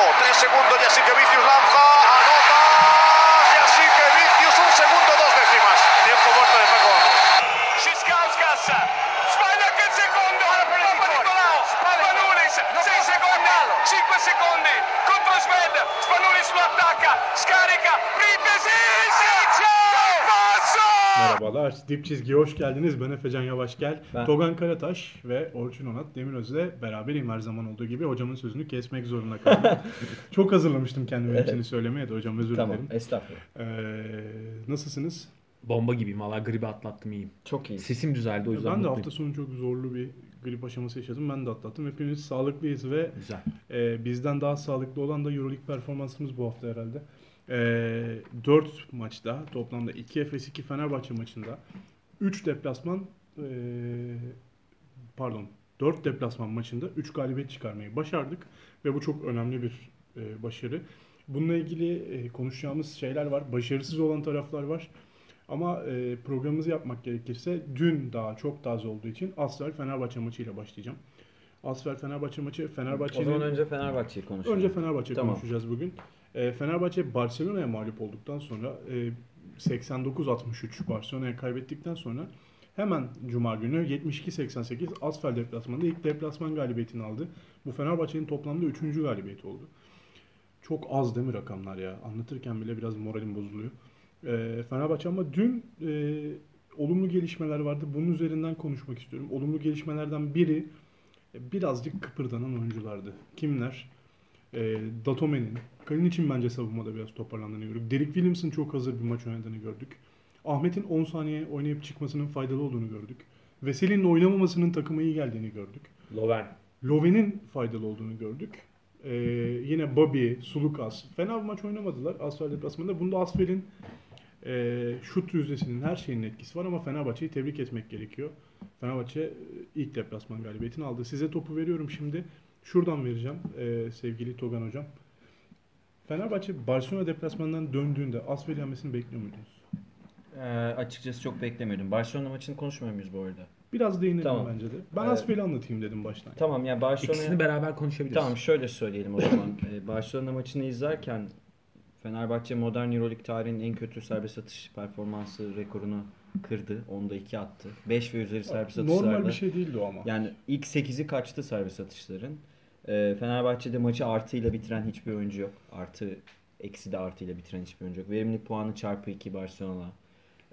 [0.00, 1.89] Tres segundos, y así que Vicius lanza,
[21.54, 23.00] Merhabalar, Dip Çizgi'ye hoş geldiniz.
[23.00, 28.04] Ben Efecan Yavaşgel, Ben- Togan Karataş ve Orçun Onat Demiröz'le beraberim her zaman olduğu gibi.
[28.04, 29.78] Hocamın sözünü kesmek zorunda kaldım.
[30.30, 32.88] Çok hazırlamıştım kendimi hepsini söylemeye de hocam özür Tamam dilerim.
[32.96, 33.40] estağfurullah.
[33.58, 34.22] Ee,
[34.68, 35.28] nasılsınız?
[35.62, 37.30] Bomba gibiyim valla gribi atlattım iyiyim.
[37.44, 37.78] Çok iyi.
[37.78, 38.96] Sesim düzeldi o yüzden ben de mutluyum.
[38.96, 40.08] hafta sonu çok zorlu bir
[40.44, 41.28] grip aşaması yaşadım.
[41.28, 41.86] Ben de atlattım.
[41.86, 43.42] Hepimiz sağlıklıyız ve Güzel.
[43.70, 47.02] e, bizden daha sağlıklı olan da Euroleague performansımız bu hafta herhalde.
[47.50, 51.58] E, 4 maçta toplamda 2 Efes 2 Fenerbahçe maçında
[52.20, 53.06] 3 deplasman
[53.38, 53.44] e,
[55.16, 55.46] pardon
[55.80, 58.46] 4 deplasman maçında 3 galibiyet çıkarmayı başardık
[58.84, 60.80] ve bu çok önemli bir e, başarı.
[61.28, 63.52] Bununla ilgili e, konuşacağımız şeyler var.
[63.52, 64.88] Başarısız olan taraflar var.
[65.48, 70.98] Ama e, programımızı yapmak gerekirse dün daha çok taze olduğu için Asfer Fenerbahçe maçıyla başlayacağım.
[71.64, 74.56] Asfer Fenerbahçe maçı O Fenerbahçe'nin zaman önce Fenerbahçe'yi konuşalım.
[74.56, 75.34] Önce Fenerbahçe Tamam.
[75.34, 75.94] konuşacağız bugün.
[76.34, 79.10] E, Fenerbahçe Barcelona'ya mağlup olduktan sonra e,
[79.58, 82.26] 89-63 Barcelona'ya kaybettikten sonra
[82.76, 87.28] hemen Cuma günü 72-88 Asfer deplasmanında ilk deplasman galibiyetini aldı.
[87.66, 88.80] Bu Fenerbahçe'nin toplamda 3.
[88.80, 89.68] galibiyeti oldu.
[90.62, 91.98] Çok az değil mi rakamlar ya?
[92.04, 93.70] Anlatırken bile biraz moralim bozuluyor.
[94.24, 96.20] E, Fenerbahçe ama dün e,
[96.76, 97.86] olumlu gelişmeler vardı.
[97.94, 99.28] Bunun üzerinden konuşmak istiyorum.
[99.32, 100.66] Olumlu gelişmelerden biri
[101.34, 103.12] e, birazcık kıpırdanan oyunculardı.
[103.36, 103.90] Kimler?
[104.54, 105.58] E, Datome'nin.
[105.84, 107.90] Kalinic'in bence savunmada biraz toparlandığını gördük.
[107.90, 109.96] Derek Williams'ın çok hazır bir maç oynadığını gördük.
[110.44, 113.16] Ahmet'in 10 saniye oynayıp çıkmasının faydalı olduğunu gördük.
[113.62, 115.82] Veseli'nin oynamamasının takıma iyi geldiğini gördük.
[116.16, 116.46] Lover.
[116.84, 118.50] Love'nin faydalı olduğunu gördük.
[119.04, 119.14] Ee,
[119.64, 121.04] yine Bobby, Sulukas.
[121.16, 123.00] Fena bir maç oynamadılar Asfer deplasmanında.
[123.00, 123.64] Bunda Asfer'in
[124.46, 128.30] e, şut yüzdesinin her şeyin etkisi var ama Fenerbahçe'yi tebrik etmek gerekiyor.
[128.80, 129.32] Fenerbahçe e,
[129.74, 131.04] ilk deplasman galibiyetini aldı.
[131.04, 132.24] Size topu veriyorum şimdi.
[132.64, 134.84] Şuradan vereceğim e, sevgili Togan Hocam.
[136.08, 139.60] Fenerbahçe Barcelona deplasmanından döndüğünde Asfer yenmesini bekliyor muydunuz?
[140.36, 140.40] Ee,
[140.76, 141.90] açıkçası çok beklemiyordum.
[141.90, 143.46] Barcelona maçını konuşmuyor muyuz bu arada?
[143.72, 144.46] Biraz değinelim Tamam.
[144.52, 144.74] bence de.
[144.96, 146.32] Ben Ee, Asfer'i anlatayım dedim baştan.
[146.36, 147.16] Tamam ya Barcelona...
[147.16, 148.14] İkisini beraber konuşabiliriz.
[148.22, 149.50] Tamam şöyle söyleyelim o zaman.
[149.72, 151.28] Ee, Barcelona maçını izlerken
[152.02, 156.02] Fenerbahçe modern Euroleague tarihinin en kötü serbest atış performansı rekorunu
[156.42, 156.84] kırdı.
[156.88, 157.68] Onda 2 attı.
[157.86, 159.10] 5 ve üzeri serbest atışlarda.
[159.10, 160.02] Normal bir şey değildi o ama.
[160.04, 162.36] Yani ilk 8'i kaçtı serbest atışların.
[162.88, 165.52] Ee, Fenerbahçe'de maçı artıyla bitiren hiçbir oyuncu yok.
[165.72, 166.16] Artı
[166.60, 168.10] eksi de artıyla bitiren hiçbir oyuncu yok.
[168.10, 169.86] Verimlilik puanı çarpı 2 Barcelona.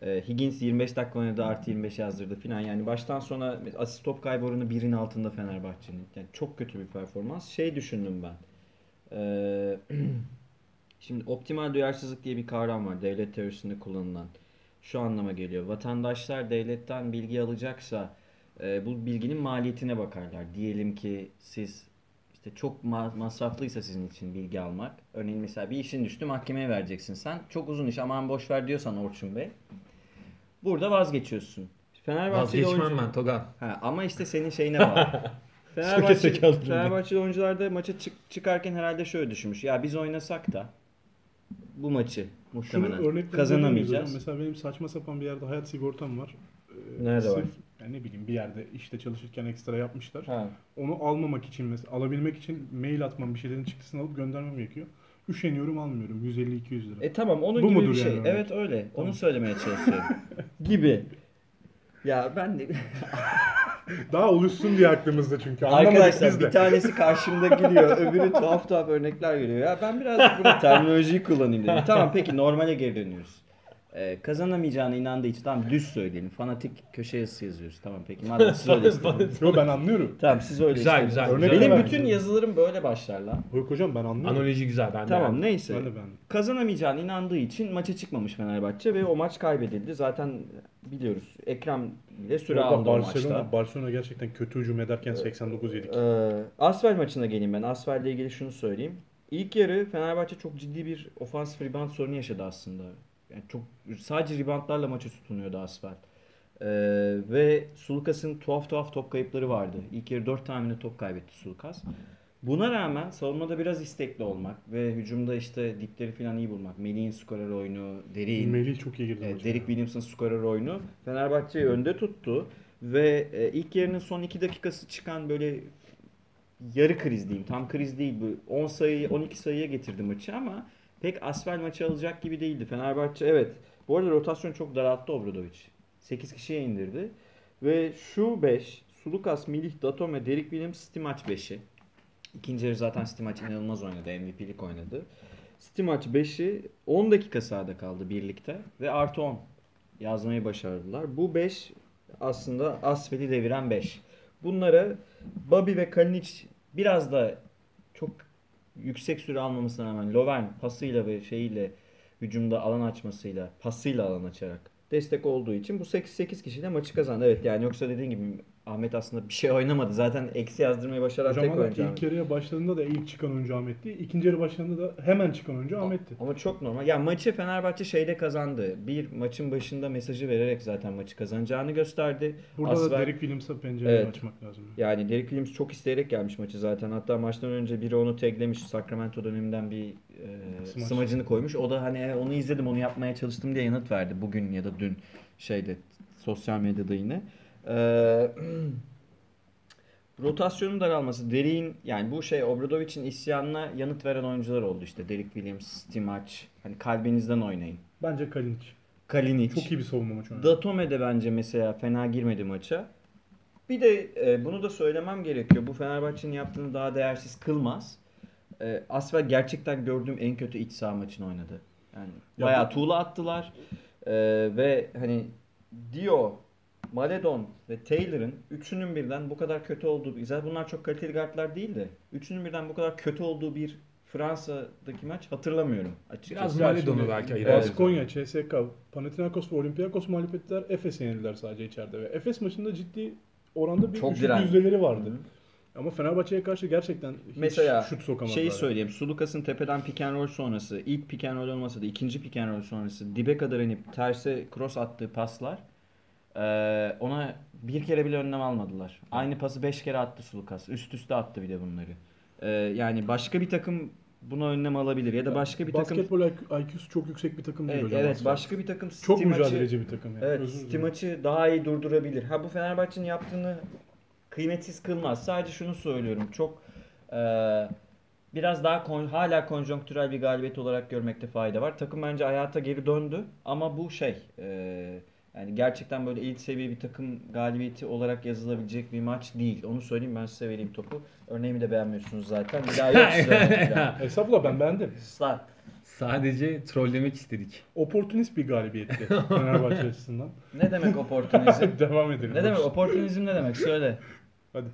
[0.02, 2.60] Ee, Higgins 25 dakika oynadı artı 25 yazdırdı filan.
[2.60, 6.06] Yani baştan sona asist top kaybı oranı 1'in altında Fenerbahçe'nin.
[6.16, 7.50] Yani çok kötü bir performans.
[7.50, 8.36] Şey düşündüm ben.
[9.12, 9.80] Ee,
[11.00, 14.28] şimdi optimal duyarsızlık diye bir kavram var devlet teorisinde kullanılan.
[14.82, 15.66] Şu anlama geliyor.
[15.66, 18.14] Vatandaşlar devletten bilgi alacaksa
[18.64, 20.54] e, bu bilginin maliyetine bakarlar.
[20.56, 21.84] Diyelim ki siz
[22.34, 24.96] işte çok ma- masraflıysa sizin için bilgi almak.
[25.14, 27.40] Örneğin mesela bir işin düştü mahkemeye vereceksin sen.
[27.50, 29.50] Çok uzun iş aman boş ver diyorsan Orçun Bey.
[30.64, 31.70] Burada vazgeçiyorsun.
[32.04, 33.46] Fenerbahçeli Vazgeçmem oyuncu- ben Togan.
[33.60, 35.32] Ha, ama işte senin şeyine bağlı.
[35.76, 36.14] Fenerbahçe,
[36.68, 39.64] Fenerbahçeli oyuncular da maça çık- çıkarken herhalde şöyle düşünmüş.
[39.64, 40.70] Ya biz oynasak da
[41.78, 42.22] bu maçı
[42.52, 43.38] Şunu muhtemelen örnek miyiz hocam?
[43.40, 44.14] kazanamayacağız.
[44.14, 46.36] Mesela benim saçma sapan bir yerde hayat sigortam var.
[46.72, 47.36] Ee, Nerede var?
[47.36, 47.50] sırf,
[47.82, 50.26] Yani ne bileyim bir yerde işte çalışırken ekstra yapmışlar.
[50.26, 50.50] Ha.
[50.78, 54.88] Onu almamak için mesela alabilmek için mail atmam bir şeylerin çıktısını alıp göndermem gerekiyor.
[55.30, 56.22] Üşeniyorum almıyorum.
[56.26, 57.06] 150-200 lira.
[57.06, 58.04] E tamam onun Bu gibi bir şey.
[58.12, 58.32] yani örnek?
[58.36, 58.86] evet öyle.
[58.96, 59.08] Tamam.
[59.08, 60.04] Onu söylemeye çalışıyorum.
[60.64, 61.04] gibi.
[62.06, 62.68] Ya ben de
[64.12, 65.66] Daha oluşsun diye aklımızda çünkü.
[65.66, 66.46] Anlamadık arkadaşlar biz de.
[66.46, 69.60] bir tanesi karşımda gülüyor, öbürü tuhaf tuhaf örnekler geliyor.
[69.60, 71.84] Ya ben biraz burada terminolojiyi kullanayım dedim.
[71.88, 73.47] Tamam peki normale geri dönüyoruz.
[74.00, 76.30] Ee, kazanamayacağına inandığı için tamam düz söyleyelim.
[76.30, 77.80] Fanatik köşe yazısı yazıyoruz.
[77.84, 79.42] Tamam peki madem siz öyle istediniz.
[79.42, 80.18] Yo ben anlıyorum.
[80.22, 81.10] Tamam siz öyle Güzel, istediniz.
[81.40, 81.72] güzel, güzel.
[81.72, 83.44] Benim bütün yazılarım böyle başlar lan.
[83.54, 84.38] Yok hocam ben anlıyorum.
[84.38, 85.42] Analoji güzel ben de Tamam beğendim.
[85.42, 85.76] neyse.
[85.76, 86.04] Ben de ben.
[86.28, 89.96] Kazanamayacağına inandığı için maça çıkmamış Fenerbahçe ve o maç kaybedildi.
[89.96, 90.40] Zaten
[90.92, 91.92] biliyoruz Ekrem
[92.28, 93.52] ile süre Orada aldı o Barcelona, maçta.
[93.52, 95.96] Barcelona gerçekten kötü hücum ederken 89 yedik.
[95.96, 96.30] Ee,
[96.60, 97.62] Asfer maçına geleyim ben.
[97.62, 98.96] Asfer'le ilgili şunu söyleyeyim.
[99.32, 102.84] İlk yarı Fenerbahçe çok ciddi bir ofansif rebound sorunu yaşadı aslında.
[103.30, 103.62] Yani çok
[104.00, 105.94] sadece reboundlarla maça tutunuyordu Asfer.
[106.62, 106.68] Ee,
[107.30, 109.78] ve Sulukas'ın tuhaf tuhaf top kayıpları vardı.
[109.92, 111.84] İlk yarı 4 tane top kaybetti Sulukas.
[112.44, 116.80] Buna rağmen savunmada biraz istekli olmak ve hücumda işte dipleri falan iyi bulmak.
[116.80, 119.44] Melih'in skorer oyunu, Derik'in Melih çok iyi girdi e.
[119.44, 122.48] Derek Williams'ın skorer oyunu Fenerbahçe'yi önde tuttu
[122.82, 125.60] ve e, ilk yarının son 2 dakikası çıkan böyle
[126.76, 127.48] yarı kriz diyeyim.
[127.48, 128.54] Tam kriz değil bu.
[128.54, 130.66] 10 sayı 12 sayıya getirdi maçı ama
[131.02, 132.66] pek asfal maçı alacak gibi değildi.
[132.66, 133.56] Fenerbahçe evet.
[133.88, 135.58] Bu arada rotasyon çok daralttı Obradovic.
[136.00, 137.12] 8 kişiye indirdi.
[137.64, 141.60] Ve şu 5 Sulukas, Milih, Datome, Derek Williams, Stimac 5'i.
[142.34, 144.20] İkinci yarı zaten Stimac inanılmaz oynadı.
[144.20, 145.06] MVP'lik oynadı.
[145.60, 149.40] Stimac 5'i 10 dakika sahada kaldı birlikte ve artı 10
[150.00, 151.18] yazmayı başardılar.
[151.18, 151.74] Bu 5
[152.20, 154.02] aslında Asfel'i deviren 5.
[154.44, 154.96] Bunlara
[155.52, 156.32] Bobby ve Kalinic
[156.74, 157.36] biraz da
[157.94, 158.12] çok
[158.84, 161.72] yüksek süre almamasına rağmen Lovern pasıyla ve şeyiyle
[162.22, 167.26] hücumda alan açmasıyla, pasıyla alan açarak destek olduğu için bu 8-8 kişiyle maçı kazandı.
[167.26, 169.94] Evet yani yoksa dediğin gibi Ahmet aslında bir şey oynamadı.
[169.94, 173.92] Zaten eksi yazdırmayı başaran Hocam tek oyuncu ilk yarıya başladığında da ilk çıkan oyuncu Ahmet'ti.
[173.92, 176.16] İkinci yarı başladığında da hemen çıkan oyuncu Ahmet'ti.
[176.20, 176.88] Ama çok normal.
[176.88, 178.76] Ya maçı Fenerbahçe şeyde kazandı.
[178.88, 182.36] Bir maçın başında mesajı vererek zaten maçı kazanacağını gösterdi.
[182.58, 184.08] Burada da Asfer- Derek Williams'a pencereyi Evet.
[184.08, 184.64] açmak lazım.
[184.78, 186.92] Yani Derek Williams çok isteyerek gelmiş maçı zaten.
[186.92, 188.60] Hatta maçtan önce biri onu taglemiş.
[188.60, 190.84] Sacramento döneminden bir e, Smaç.
[190.88, 191.56] smacını koymuş.
[191.56, 194.14] O da hani "E, onu izledim, onu yapmaya çalıştım diye yanıt verdi.
[194.22, 194.98] Bugün ya da dün
[195.38, 195.76] şeyde
[196.18, 197.22] sosyal medyada yine.
[197.68, 198.32] Ee,
[200.24, 201.32] rotasyonun daralması.
[201.32, 205.10] Derik'in yani bu şey Obradovic'in isyanına yanıt veren oyuncular oldu işte.
[205.10, 206.32] Derek Williams, Stimac.
[206.64, 207.78] Hani kalbinizden oynayın.
[208.04, 208.66] Bence Kalinic.
[209.08, 209.56] Kalinic.
[209.56, 210.48] Çok iyi bir savunma maçı oynadı.
[210.48, 212.88] Datome de bence mesela fena girmedi maça.
[213.70, 215.68] Bir de e, bunu da söylemem gerekiyor.
[215.68, 217.98] Bu Fenerbahçe'nin yaptığını daha değersiz kılmaz.
[218.62, 221.62] E, Asfer gerçekten gördüğüm en kötü iç saha maçını oynadı.
[221.96, 223.54] Yani Ya bayağı bu- tuğla attılar.
[224.08, 224.14] E,
[224.58, 225.24] ve hani
[225.94, 226.40] Dio,
[226.94, 231.76] Maledon ve Taylor'ın üçünün birden bu kadar kötü olduğu, zaten bunlar çok kaliteli guardlar değil
[231.76, 236.60] de üçünün birden bu kadar kötü olduğu bir Fransa'daki maç hatırlamıyorum açıkçası.
[236.60, 237.70] Biraz Maledon'u belki ayırabiliriz.
[237.70, 238.56] Baskonya, CSK,
[238.92, 240.64] Panathinaikos ve Olympiakos mağlup ettiler.
[240.70, 242.02] Efes'e yenildiler sadece içeride.
[242.02, 243.14] Ve Efes maçında ciddi
[243.56, 244.44] oranda bir Çok direnç.
[244.44, 245.10] yüzdeleri vardı.
[245.10, 245.14] Hı.
[245.80, 248.36] Ama Fenerbahçe'ye karşı gerçekten hiç Mesela şut sokamadılar.
[248.36, 248.90] Şeyi söyleyeyim.
[248.90, 252.54] Sulukas'ın tepeden pick and roll sonrası, ilk pick and roll olmasa da ikinci pick and
[252.54, 255.60] roll sonrası dibe kadar inip terse cross attığı paslar
[256.38, 259.00] eee, ona bir kere bile önlem almadılar.
[259.12, 260.70] Aynı pası beş kere attı Sulukas.
[260.70, 261.90] Üst üste attı bir de bunları.
[262.42, 263.90] Eee, yani başka bir takım
[264.22, 266.22] buna önlem alabilir ya da başka bir takım Basketbol
[266.62, 268.30] IQ'su çok yüksek bir takım değil Evet, hocam evet aslında.
[268.30, 270.12] başka bir takım Çok mücadeleci bir takım.
[270.14, 270.26] Yani.
[270.26, 270.68] Evet, Özür.
[270.68, 272.24] Stimaç'ı daha iyi durdurabilir.
[272.24, 273.56] Ha bu Fenerbahçe'nin yaptığını
[274.30, 275.26] kıymetsiz kılmaz.
[275.26, 276.30] Sadece şunu söylüyorum.
[276.32, 276.62] Çok
[277.12, 277.70] eee,
[278.34, 281.78] biraz daha kon- hala konjonktürel bir galibiyet olarak görmekte fayda var.
[281.78, 285.00] Takım bence hayata geri döndü ama bu şey eee,
[285.38, 289.64] yani gerçekten böyle elit seviye bir takım galibiyeti olarak yazılabilecek bir maç değil.
[289.64, 291.02] Onu söyleyeyim ben size vereyim topu.
[291.28, 292.64] Örneğimi de beğenmiyorsunuz zaten.
[292.64, 293.96] Bir daha yok size.
[294.02, 294.92] Estağfurullah ben beğendim.
[295.00, 295.42] Slar.
[295.84, 297.64] Sadece trollemek istedik.
[297.76, 300.30] Oportunist bir galibiyetti Fenerbahçe açısından.
[300.54, 301.68] Ne demek oportunizm?
[301.80, 302.36] Devam edelim.
[302.36, 303.58] ne demek oportunizm ne demek?
[303.58, 304.00] Söyle.
[304.54, 304.68] Hadi.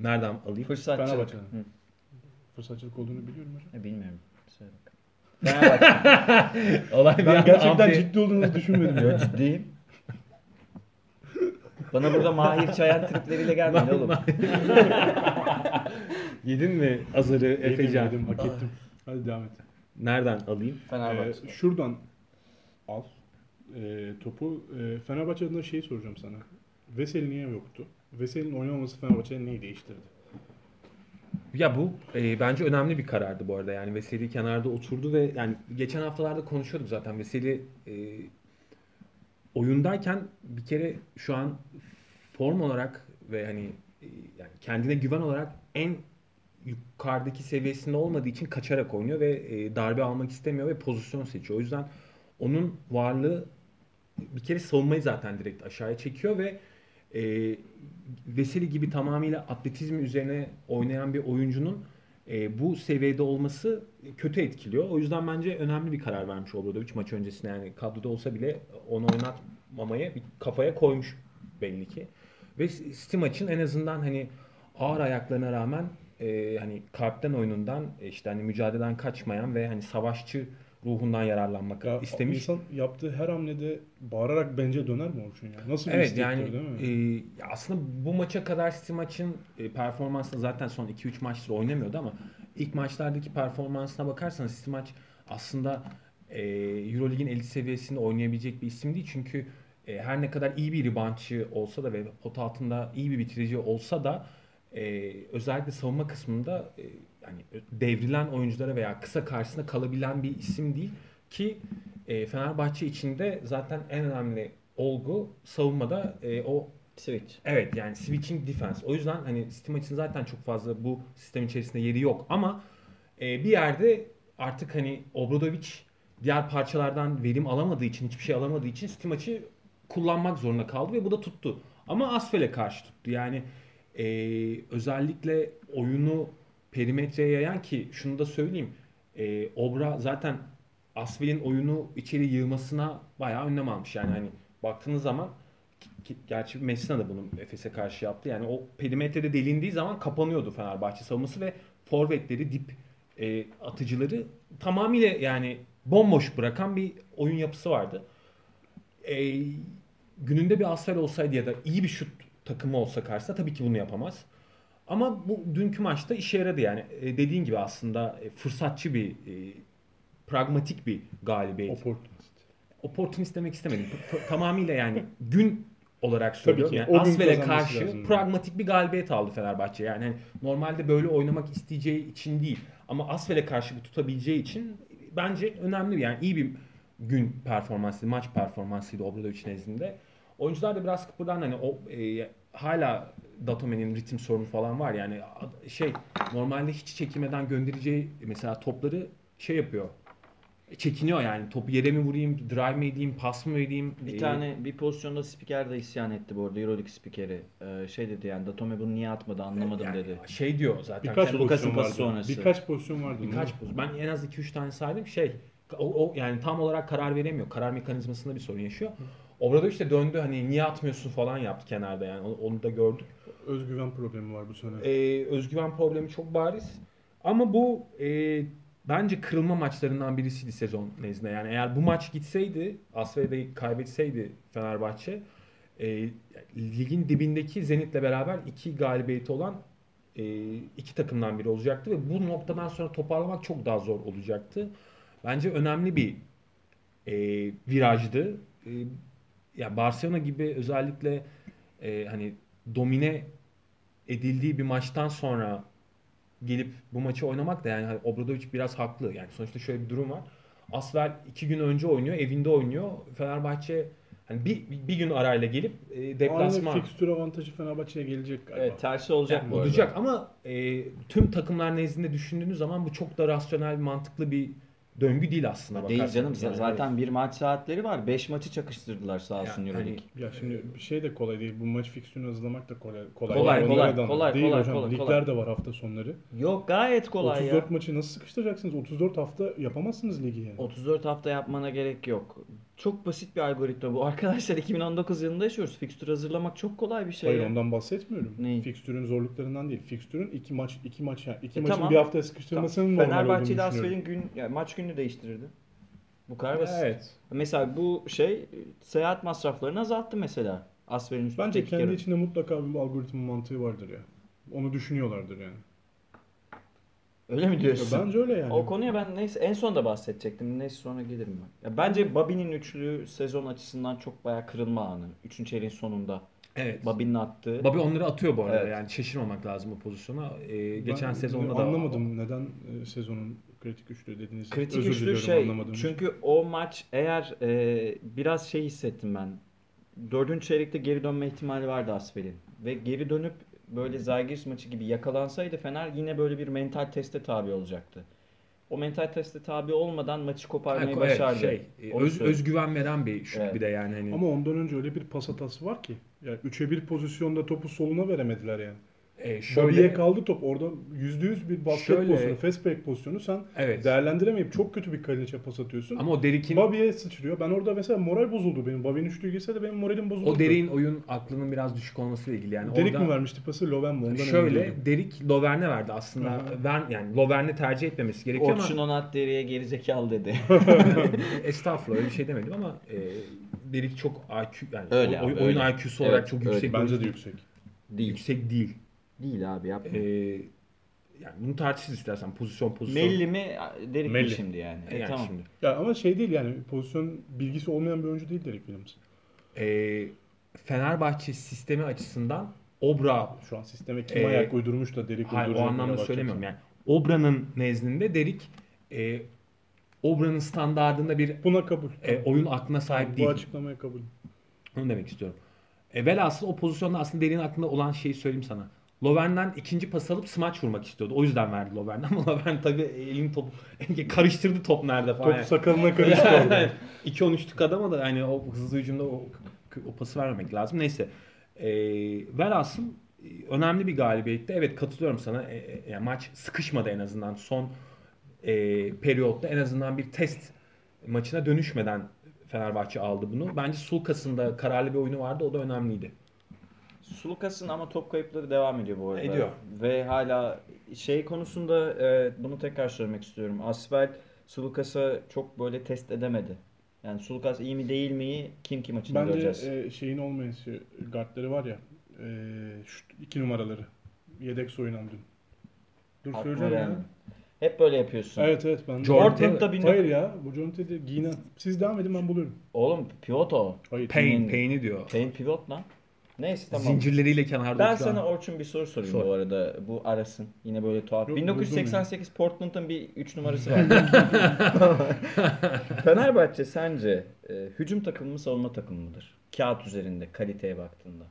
[0.00, 0.68] Nereden alayım?
[0.68, 1.04] Fırsatçı.
[1.04, 1.58] Fenerbahçe'den.
[1.58, 1.64] Hı.
[2.56, 3.80] Fırsatçılık olduğunu biliyorum hocam.
[3.80, 4.18] E, bilmiyorum.
[4.58, 4.91] Söyle bakalım.
[6.92, 9.08] Olay bir Ben anda gerçekten amfi- ciddi olduğunuzu düşünmedim.
[9.10, 9.18] Ya.
[9.32, 9.66] ciddiyim.
[11.92, 14.10] Bana burada Mahir Çayan tripleriyle gelmeyin oğlum.
[16.44, 18.04] Yedin mi azarı Yedim, Efecan?
[18.04, 18.68] yedim, hak ettim.
[19.06, 19.50] Hadi devam et.
[19.96, 20.78] Nereden alayım?
[20.90, 21.30] Fenerbahçe.
[21.30, 21.96] Ee, şuradan
[22.88, 23.02] al
[23.76, 24.64] ee, topu.
[24.78, 26.36] Ee, Fenerbahçe adına şeyi soracağım sana.
[26.96, 27.86] Veseli niye yoktu?
[28.12, 30.00] Veseli'nin oynamaması Fenerbahçe'nin neyi değiştirdi?
[31.54, 33.72] Ya bu e, bence önemli bir karardı bu arada.
[33.72, 37.18] Yani Veseli kenarda oturdu ve yani geçen haftalarda konuşuyorduk zaten.
[37.18, 37.92] Veseli e,
[39.54, 41.58] oyundayken bir kere şu an
[42.32, 43.70] form olarak ve hani
[44.02, 44.06] e,
[44.38, 45.96] yani kendine güven olarak en
[46.64, 51.58] yukarıdaki seviyesinde olmadığı için kaçarak oynuyor ve e, darbe almak istemiyor ve pozisyon seçiyor.
[51.58, 51.88] O yüzden
[52.38, 53.48] onun varlığı
[54.18, 56.60] bir kere savunmayı zaten direkt aşağıya çekiyor ve
[57.14, 57.56] e,
[58.26, 61.84] Veseli gibi tamamıyla atletizmi üzerine oynayan bir oyuncunun
[62.30, 63.84] e, bu seviyede olması
[64.16, 64.88] kötü etkiliyor.
[64.90, 67.48] O yüzden bence önemli bir karar vermiş Obradovic maç öncesinde.
[67.48, 71.18] Yani kadroda olsa bile onu oynatmamaya bir kafaya koymuş
[71.60, 72.08] belli ki.
[72.58, 74.28] Ve Stimac'ın en azından hani
[74.78, 75.84] ağır ayaklarına rağmen
[76.20, 80.48] e, hani kalpten oyunundan e, işte hani mücadeleden kaçmayan ve hani savaşçı
[80.86, 82.36] ruhundan yararlanmak Ya, istemiş.
[82.38, 85.52] İnsan yaptığı her hamlede bağırarak bence döner mi Orçun ya?
[85.68, 87.22] Nasıl bir Evet yani değil mi?
[87.40, 92.12] e, aslında bu maça kadar City maçın e, performansını zaten son 2-3 maçtır oynamıyordu ama
[92.56, 94.94] ilk maçlardaki performansına bakarsanız City maç
[95.28, 95.82] aslında
[96.30, 96.42] e,
[96.94, 99.08] Eurolig'in elit seviyesinde oynayabilecek bir isim değil.
[99.12, 99.46] Çünkü
[99.86, 103.58] e, her ne kadar iyi bir reboundçı olsa da ve pot altında iyi bir bitirici
[103.58, 104.26] olsa da
[104.72, 106.82] e, özellikle savunma kısmında e,
[107.22, 110.90] yani devrilen oyunculara veya kısa karşısında kalabilen bir isim değil
[111.30, 111.58] ki
[112.08, 117.34] e, Fenerbahçe içinde zaten en önemli olgu savunmada e, o Switch.
[117.44, 118.86] Evet yani switching defense.
[118.86, 122.64] O yüzden hani City maçının zaten çok fazla bu sistem içerisinde yeri yok ama
[123.20, 124.06] e, bir yerde
[124.38, 125.68] artık hani Obradovic
[126.22, 129.42] diğer parçalardan verim alamadığı için, hiçbir şey alamadığı için City maçı
[129.88, 131.60] kullanmak zorunda kaldı ve bu da tuttu.
[131.88, 133.10] Ama Asfel'e karşı tuttu.
[133.10, 133.42] Yani
[133.98, 134.04] e,
[134.70, 136.28] özellikle oyunu
[136.72, 138.70] perimetreye yayan ki şunu da söyleyeyim.
[139.16, 140.36] E, Obra zaten
[140.96, 143.96] Asfel'in oyunu içeri yığmasına bayağı önlem almış.
[143.96, 144.28] Yani hani
[144.62, 145.28] baktığınız zaman
[146.04, 148.28] ki- gerçi Messina da bunu Efes'e karşı yaptı.
[148.28, 152.76] Yani o perimetrede delindiği zaman kapanıyordu Fenerbahçe savunması ve forvetleri, dip
[153.20, 154.26] e, atıcıları
[154.60, 158.02] tamamıyla yani bomboş bırakan bir oyun yapısı vardı.
[159.04, 159.34] E,
[160.18, 162.08] gününde bir Asfer olsaydı ya da iyi bir şut
[162.44, 164.24] takımı olsa karşısında tabii ki bunu yapamaz.
[164.92, 166.84] Ama bu dünkü maçta işe yaradı yani.
[167.00, 169.54] E, dediğin gibi aslında e, fırsatçı bir, e,
[170.26, 172.32] pragmatik bir galibiyet Opportunist.
[172.82, 173.86] opportunist demek istemedim.
[174.28, 175.66] Tamamıyla yani gün
[176.02, 176.70] olarak söylüyorum.
[176.70, 178.04] ki, Yani Asvel'e karşı lazım.
[178.06, 179.84] pragmatik bir galibiyet aldı Fenerbahçe.
[179.84, 182.58] Yani hani normalde böyle oynamak isteyeceği için değil
[182.88, 184.76] ama Asvel'e karşı bu tutabileceği için
[185.16, 186.50] bence önemli yani iyi bir
[186.98, 189.96] gün performansı, maç performansıydı Obradovic nezdinde.
[190.38, 193.12] Oyuncular da biraz kıpırdan hani o e, hala
[193.46, 195.20] Datome'nin ritim sorunu falan var yani
[195.68, 195.92] şey
[196.32, 199.06] normalde hiç çekilmeden göndereceği mesela topları
[199.38, 199.88] şey yapıyor.
[200.78, 203.94] Çekiniyor yani topu yere mi vurayım, drive mi edeyim, pas mı edeyim?
[204.06, 207.40] Bir Ee, tane bir pozisyonda spiker de isyan etti bu arada Euroleague spikeri.
[207.60, 210.18] Ee, şey dedi yani Datome bunu niye atmadı anlamadım yani dedi.
[210.26, 211.10] Şey diyor zaten.
[211.10, 211.94] Birkaç kendi- Lucas'ın pozisyon vardı.
[211.94, 212.28] sonrası.
[212.38, 213.18] Birkaç pozisyon vardı.
[213.22, 213.78] birkaç pozisyon.
[213.78, 215.06] Ben en az 2-3 tane saydım.
[215.06, 215.32] Şey
[215.78, 217.48] o, o yani tam olarak karar veremiyor.
[217.48, 218.90] Karar mekanizmasında bir sorun yaşıyor.
[219.40, 223.06] Obradoviç de döndü hani niye atmıyorsun falan yaptı kenarda yani onu, onu da gördük.
[223.46, 224.76] Özgüven problemi var bu sene.
[224.84, 226.80] Ee, özgüven problemi çok bariz.
[227.24, 228.42] Ama bu e,
[228.84, 231.30] bence kırılma maçlarından birisiydi sezon nezdinde.
[231.30, 235.22] Yani eğer bu maç gitseydi, Asfal'de kaybetseydi Fenerbahçe,
[235.80, 236.08] e,
[236.56, 239.54] ligin dibindeki Zenit'le beraber iki galibiyeti olan
[240.16, 244.70] e, iki takımdan biri olacaktı ve bu noktadan sonra toparlamak çok daha zor olacaktı.
[245.24, 246.16] Bence önemli bir
[247.06, 247.14] e,
[247.68, 248.40] virajdı.
[248.66, 248.70] E,
[249.56, 251.24] ya Barcelona gibi özellikle
[251.82, 252.34] e, hani
[252.74, 253.24] domine
[254.08, 255.64] edildiği bir maçtan sonra
[256.44, 259.14] gelip bu maçı oynamak da yani hani Obradovic biraz haklı.
[259.14, 260.20] Yani sonuçta şöyle bir durum var.
[260.72, 262.90] Asvel iki gün önce oynuyor, evinde oynuyor.
[263.14, 263.88] Fenerbahçe
[264.28, 268.64] hani bir, bir gün arayla gelip e, Aynı deplasman fikstür avantajı Fenerbahçe'ye gelecek galiba.
[268.64, 269.68] Evet tersi olacak bu arada.
[269.68, 274.50] olacak ama e, tüm takımlar nezdinde düşündüğünüz zaman bu çok da rasyonel, mantıklı bir
[275.00, 275.88] döngü değil aslında.
[275.88, 278.06] Değil canım Yani zaten bir maç saatleri var.
[278.06, 280.04] 5 maçı çakıştırdılar sağ olsun Yani Euroleague.
[280.18, 281.54] Ya şimdi bir şey de kolay değil.
[281.60, 283.00] Bu maç fikstürünü hazırlamak da kolay.
[283.14, 283.70] Kolay, Kolay, değil.
[283.70, 284.74] kolay, da kolay, değil kolay, hocam.
[284.74, 285.26] kolay, Ligler kolay.
[285.26, 286.16] de var hafta sonları.
[286.38, 287.68] Yok gayet kolay 34 ya.
[287.70, 288.74] maçı nasıl sıkıştıracaksınız?
[288.74, 290.54] 34 hafta yapamazsınız ligi yani.
[290.58, 292.44] 34 hafta yapmana gerek yok.
[292.82, 294.04] Çok basit bir algoritma bu.
[294.06, 295.76] Arkadaşlar 2019 yılında yaşıyoruz.
[295.78, 297.30] Fikstür hazırlamak çok kolay bir şey.
[297.30, 297.48] Hayır ya.
[297.48, 298.34] ondan bahsetmiyorum.
[298.38, 298.60] Neyi?
[298.62, 299.82] Fikstürün zorluklarından değil.
[299.82, 301.90] Fikstürün iki maç iki maç yani iki E maçın tamam.
[301.90, 303.68] bir haftaya sıkıştırmasının normal olduğunu düşünüyorum.
[303.68, 305.44] Asfer'in gün yani maç gününü değiştirirdi.
[306.28, 306.76] Bu kadar basit.
[306.82, 307.10] Evet.
[307.30, 308.46] Mesela bu şey
[308.80, 310.68] seyahat masraflarını azalttı mesela.
[310.88, 311.94] Asfer'in üst üste Bence kendi kere.
[311.94, 314.00] içinde mutlaka bir algoritma mantığı vardır ya.
[314.52, 315.56] Onu düşünüyorlardır yani.
[317.32, 317.98] Öyle mi Ya diyorsun?
[318.06, 318.52] bence öyle yani.
[318.52, 320.58] O konuya ben neyse en son da bahsedecektim.
[320.58, 321.70] Neyse sonra gelirim ben.
[321.70, 325.08] Ya bence Bobby'nin üçlü sezon açısından çok bayağı kırılma anı.
[325.24, 326.22] Üçüncü çeyreğin sonunda.
[326.56, 326.84] Evet.
[326.84, 327.64] Bobby'nin attığı.
[327.64, 328.60] Bobby onları atıyor bu arada.
[328.60, 328.72] Evet.
[328.72, 330.30] Yani şaşırmamak lazım o pozisyona.
[330.48, 332.48] Ee, Ben geçen sezonda da anlamadım neden
[332.82, 334.50] e, sezonun kritik üçlü dediğiniz.
[334.50, 335.42] Kritik Özür üçlü diliyorum, şey.
[335.42, 335.72] anlamadım.
[335.72, 339.28] Çünkü o maç eğer e, biraz şey hissettim ben.
[340.10, 342.34] Dördüncü çeyrekte geri dönme ihtimali vardı Asfer'in.
[342.64, 343.34] Ve geri dönüp
[343.76, 348.04] böyle Zalgiris maçı gibi yakalansaydı Fener yine böyle bir mental teste tabi olacaktı.
[348.70, 351.38] O mental teste tabi olmadan maçı koparmayı Evet, başardı.
[351.38, 351.62] şey,
[351.92, 352.32] Onu öz, söyleyeyim.
[352.32, 353.54] özgüven veren bir şut Evet.
[353.54, 354.14] bir de yani hani.
[354.14, 355.94] Ama ondan önce öyle bir pas hatası var ki.
[356.22, 358.76] Yani 3'e 1 pozisyonda topu soluna veremediler yani.
[359.22, 360.42] E, Şöyle kaldı top.
[360.44, 360.64] Orada
[360.94, 363.84] %100 bir basket Şöyle- pozisyonu, fast break pozisyonu sen evet.
[363.84, 365.96] değerlendiremeyip çok kötü bir Kalinic'e pas atıyorsun.
[365.96, 367.40] Ama o Derik'in Bobby'ye sıçrıyor.
[367.40, 368.84] Ben orada mesela moral bozuldu benim.
[368.84, 370.30] Bobby'nin üçlüğü girse de benim moralim bozuldu.
[370.30, 372.76] o Derik'in oyun aklının biraz düşük olmasıyla ilgili yani.
[372.76, 374.06] Derik Orada- mi vermişti pası, Loven mi?
[374.06, 374.72] Ondan Şöyle.
[374.86, 376.30] Derik Lovern'e verdi aslında.
[376.32, 376.64] Hı hı.
[376.64, 380.34] Ben yani Lovern'i tercih etmemesi gerekiyor Orçun ama Onat deriye gerizekalı dedi.
[381.44, 382.96] estağfurullah öyle bir şey demedim ama e,
[383.72, 385.70] Derik çok IQ yani Öyle oy- abi, oyun öyle.
[385.74, 386.50] IQ'su olarak Evet, çok öyle.
[386.50, 386.72] yüksek.
[386.74, 387.34] bir Bence de yüksek.
[387.90, 388.08] Değil.
[388.08, 388.74] Yüksek değil.
[389.22, 389.98] Değil abi yapma.
[389.98, 390.00] E,
[391.20, 393.06] yani bunu tartışırız istersen pozisyon pozisyon.
[393.06, 393.46] Melli mi
[393.94, 394.30] Derik mi Melli.
[394.30, 394.80] şimdi yani?
[394.90, 395.26] E, E, yani tamam.
[395.26, 395.42] şimdi.
[395.62, 398.92] Ya ama şey değil yani pozisyon bilgisi olmayan bir oyuncu değil Derek Williams.
[399.56, 400.08] E,
[400.64, 405.60] Fenerbahçe sistemi açısından Obra Şu an sisteme kim Ee, ayak uydurmuş da Derek Hayır o
[405.60, 406.56] anlamda söylemiyorum yani.
[406.86, 408.48] Obra'nın nezdinde Derik
[408.92, 409.22] e,
[410.02, 411.88] Obra'nın standardında bir Buna kabul.
[412.02, 413.28] e, oyun aklına sahip Bu değil.
[413.28, 414.00] açıklamaya kabul.
[414.76, 415.36] Onu demek istiyorum.
[415.94, 418.70] E, velhasıl o pozisyonda aslında Deri'nin aklında olan şeyi söyleyeyim sana.
[419.04, 421.14] Lovren'den ikinci pas alıp smaç vurmak istiyordu.
[421.16, 423.48] O yüzden verdi Lovren ama Lovren tabii elini top
[424.08, 425.24] karıştırdı top nerede falan.
[425.24, 425.46] Top yani.
[425.46, 426.70] sakalına karıştı orada.
[427.06, 429.22] 2-13'lük adama da hani o hızlı hücumda o,
[429.86, 430.78] o pası vermemek lazım.
[430.78, 431.08] Neyse.
[431.56, 431.68] E,
[432.38, 432.82] velhasıl
[433.24, 434.52] e, önemli bir galibiyetti.
[434.52, 435.42] Evet katılıyorum sana.
[435.42, 437.34] E, e, yani maç sıkışmadı en azından.
[437.34, 437.68] Son
[438.42, 438.54] e,
[438.96, 440.52] periyotta en azından bir test
[441.06, 442.08] maçına dönüşmeden
[442.48, 443.56] Fenerbahçe aldı bunu.
[443.56, 445.44] Bence Sulkas'ın da kararlı bir oyunu vardı.
[445.44, 446.12] O da önemliydi.
[447.12, 449.22] Sulukas'ın ama top kayıpları devam ediyor bu arada.
[449.22, 449.48] Ediyor.
[449.82, 450.60] Ve hala
[450.94, 453.60] şey konusunda e, bunu tekrar söylemek istiyorum.
[453.64, 454.10] Asfalt
[454.46, 456.56] Sulukas'a çok böyle test edemedi.
[457.04, 459.86] Yani Sulukas iyi mi değil mi kim ki maçında Bence göreceğiz.
[459.86, 461.76] e, şeyin olmayışı, guardları var ya,
[462.20, 462.26] e,
[462.86, 463.82] şu iki numaraları.
[464.40, 465.20] Yedek soyunan dün.
[466.24, 466.80] Dur Aklıma söyleyeceğim ya.
[466.88, 467.04] gelmedi.
[467.60, 468.42] Hep böyle yapıyorsun.
[468.42, 469.02] Evet evet ben.
[469.02, 471.34] Jordan- Portland'da bin- Hayır ya, bu John Teddy giyinen.
[471.56, 472.54] Siz devam edin ben buluyorum.
[472.74, 473.76] Oğlum pivot o.
[473.90, 474.08] Hayır.
[474.08, 475.08] Pain, Pain'i diyor.
[475.10, 475.82] Payne pivot lan.
[476.38, 476.86] Neyse tamam.
[476.86, 479.26] Zincirleriyle kenarda Ben sana Orçun bir soru sorayım Sor.
[479.26, 479.76] bu arada.
[479.88, 480.48] Bu arasın.
[480.64, 481.28] Yine böyle tuhaf.
[481.28, 483.80] Yok, 1988 Portland'ın bir 3 numarası var.
[486.04, 489.34] Fenerbahçe sence e, hücum takımı mı savunma takımı mıdır?
[489.56, 491.24] Kağıt üzerinde kaliteye baktığında.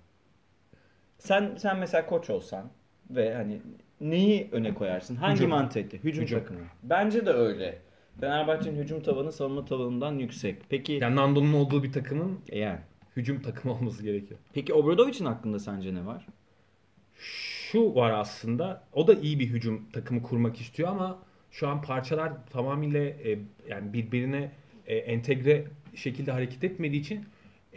[1.17, 2.65] Sen sen mesela koç olsan
[3.09, 3.61] ve hani
[4.01, 5.15] neyi öne koyarsın?
[5.15, 5.49] Hangi Hücum.
[5.49, 5.97] mantıklı?
[5.97, 6.39] Hücum, Hücum.
[6.39, 6.59] takımı.
[6.83, 7.77] Bence de öyle.
[8.19, 10.57] Fenerbahçe'nin hücum tavanı savunma tavanından yüksek.
[10.69, 12.79] Peki Yani Nando'nun olduğu bir takımın yani.
[13.15, 14.39] Hücum takımı olması gerekiyor.
[14.53, 16.25] Peki Obradovic'in hakkında sence ne var?
[17.15, 18.83] Şu var aslında.
[18.93, 21.19] O da iyi bir hücum takımı kurmak istiyor ama
[21.51, 23.39] şu an parçalar tamamıyla e,
[23.69, 24.51] yani birbirine
[24.87, 25.65] e, entegre
[25.95, 27.25] şekilde hareket etmediği için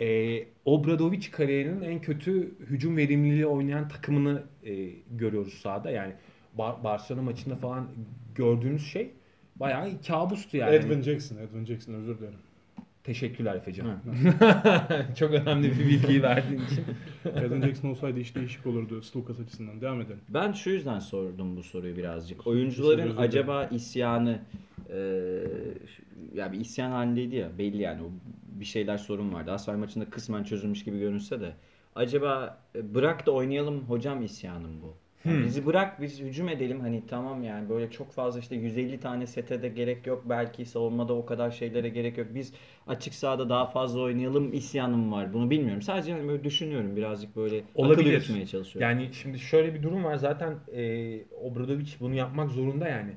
[0.01, 5.91] e, Obradovic kariyerinin en kötü hücum verimliliği oynayan takımını e, görüyoruz sahada.
[5.91, 6.13] Yani
[6.59, 7.89] Bar- Barcelona maçında falan
[8.35, 9.11] gördüğünüz şey
[9.57, 10.75] bayağı kabustu yani.
[10.75, 12.39] Edwin Jackson, Edwin Jackson özür dilerim.
[13.05, 13.87] Teşekkürler Efecan.
[15.19, 16.85] Çok önemli bir bilgiyi verdiğin için.
[17.25, 19.81] Edwin Jackson olsaydı iş değişik olurdu Slukas açısından.
[19.81, 20.21] Devam edelim.
[20.29, 22.47] Ben şu yüzden sordum bu soruyu birazcık.
[22.47, 24.39] Oyuncuların acaba isyanı
[24.91, 24.99] e,
[26.35, 28.11] ya bir isyan halindeydi ya belli yani o
[28.61, 29.53] bir şeyler sorun vardı.
[29.53, 31.53] Asfal maçında kısmen çözülmüş gibi görünse de
[31.95, 35.04] acaba e, bırak da oynayalım hocam isyanım bu.
[35.25, 35.45] Yani Hmm.
[35.45, 39.63] Bizi bırak biz hücum edelim hani tamam yani böyle çok fazla işte 150 tane sete
[39.63, 42.27] de gerek yok belki savunmada o kadar şeylere gerek yok.
[42.35, 42.53] Biz
[42.87, 45.33] açık sahada daha fazla oynayalım isyanım var.
[45.33, 45.83] Bunu bilmiyorum.
[45.83, 48.11] Sadece hani böyle düşünüyorum birazcık böyle akıl Olabilir.
[48.13, 48.91] yürütmeye çalışıyorum.
[48.91, 50.17] Yani şimdi şöyle bir durum var.
[50.17, 53.11] Zaten e, Obradovic bunu yapmak zorunda yani.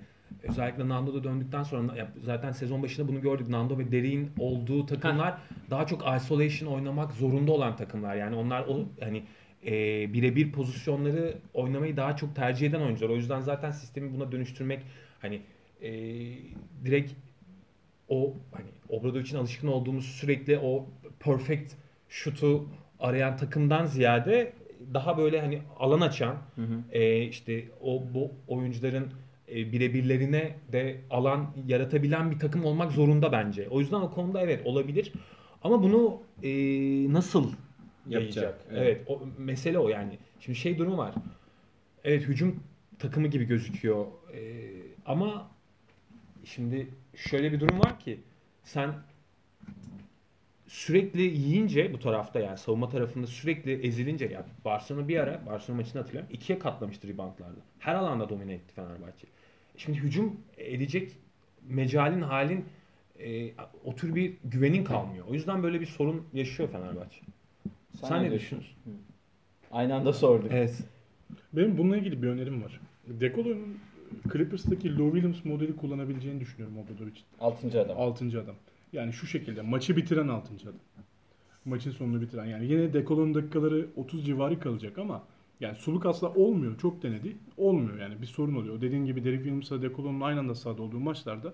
[0.44, 3.48] Özellikle Nando da döndükten sonra zaten sezon başında bunu gördük.
[3.50, 5.38] Nando ve Derik'in olduğu takımlar
[5.70, 8.16] daha çok isolation oynamak zorunda olan takımlar.
[8.16, 9.24] Yani onlar o hani
[9.66, 9.72] e,
[10.14, 13.10] birebir pozisyonları oynamayı daha çok tercih eden oyuncular.
[13.10, 14.80] O yüzden zaten sistemi buna dönüştürmek
[15.22, 15.42] hani
[15.82, 15.92] e,
[16.86, 17.12] direkt
[18.10, 20.86] o hani Obradovic'in alışkın olduğumuz sürekli o
[21.20, 21.74] perfect
[22.10, 24.54] şutu arayan takımdan ziyade
[24.94, 26.82] daha böyle hani alan açan Hı hı.
[26.92, 29.08] e, işte o bu oyuncuların
[29.50, 33.68] e, birebirlerine de alan yaratabilen bir takım olmak zorunda bence.
[33.70, 35.14] O yüzden o konuda evet olabilir.
[35.64, 36.50] Ama bunu e,
[37.14, 37.52] nasıl
[38.10, 38.66] Yapacak, yapacak?
[38.72, 38.82] evet.
[38.82, 39.02] Evet.
[39.08, 40.18] o mesele o yani.
[40.40, 41.14] Şimdi şey durumu var.
[42.04, 42.64] Evet hücum
[43.00, 44.06] takımı gibi gözüküyor.
[44.34, 44.72] E,
[45.06, 45.52] ama
[46.44, 48.20] şimdi şöyle bir durum var ki
[48.64, 48.94] sen
[50.68, 56.02] sürekli yiyince bu tarafta yani savunma tarafında sürekli ezilince ya Barcelona bir ara Barcelona maçını
[56.02, 57.60] hatırlıyorum ikiye katlamıştı reboundlarda.
[57.80, 59.28] Her alanda domine etti Fenerbahçe.
[59.78, 61.12] Şimdi hücum edecek
[61.70, 62.66] mecalin halin
[63.20, 63.52] e,
[63.84, 65.26] o tür bir güvenin kalmıyor.
[65.30, 67.22] O yüzden böyle bir sorun yaşıyor Fenerbahçe.
[68.02, 68.76] Sen, ne düşünüyorsun?
[69.72, 70.52] Aynı anda sorduk.
[70.52, 70.84] Evet.
[71.54, 72.80] Benim bununla ilgili bir önerim var.
[73.08, 73.78] Dekolo'nun
[74.34, 77.26] Clippers'taki Lou Williams modeli kullanabileceğini düşünüyorum Obradovic'in.
[77.40, 77.98] Altıncı adam.
[77.98, 78.56] Altıncı adam.
[78.94, 80.80] Yani şu şekilde maçı bitiren altıncı adam.
[81.66, 82.46] Maçın sonunu bitiren.
[82.46, 85.24] Yani yine Dekolo'nun dakikaları 30 civarı kalacak ama
[85.60, 86.78] yani suluk asla olmuyor.
[86.78, 87.38] Çok denedi.
[87.58, 88.22] Olmuyor yani.
[88.22, 88.82] Bir sorun oluyor.
[88.82, 91.54] Dediğin gibi Derek Williams'la Dekolo'nun aynı anda sahada olduğu maçlarda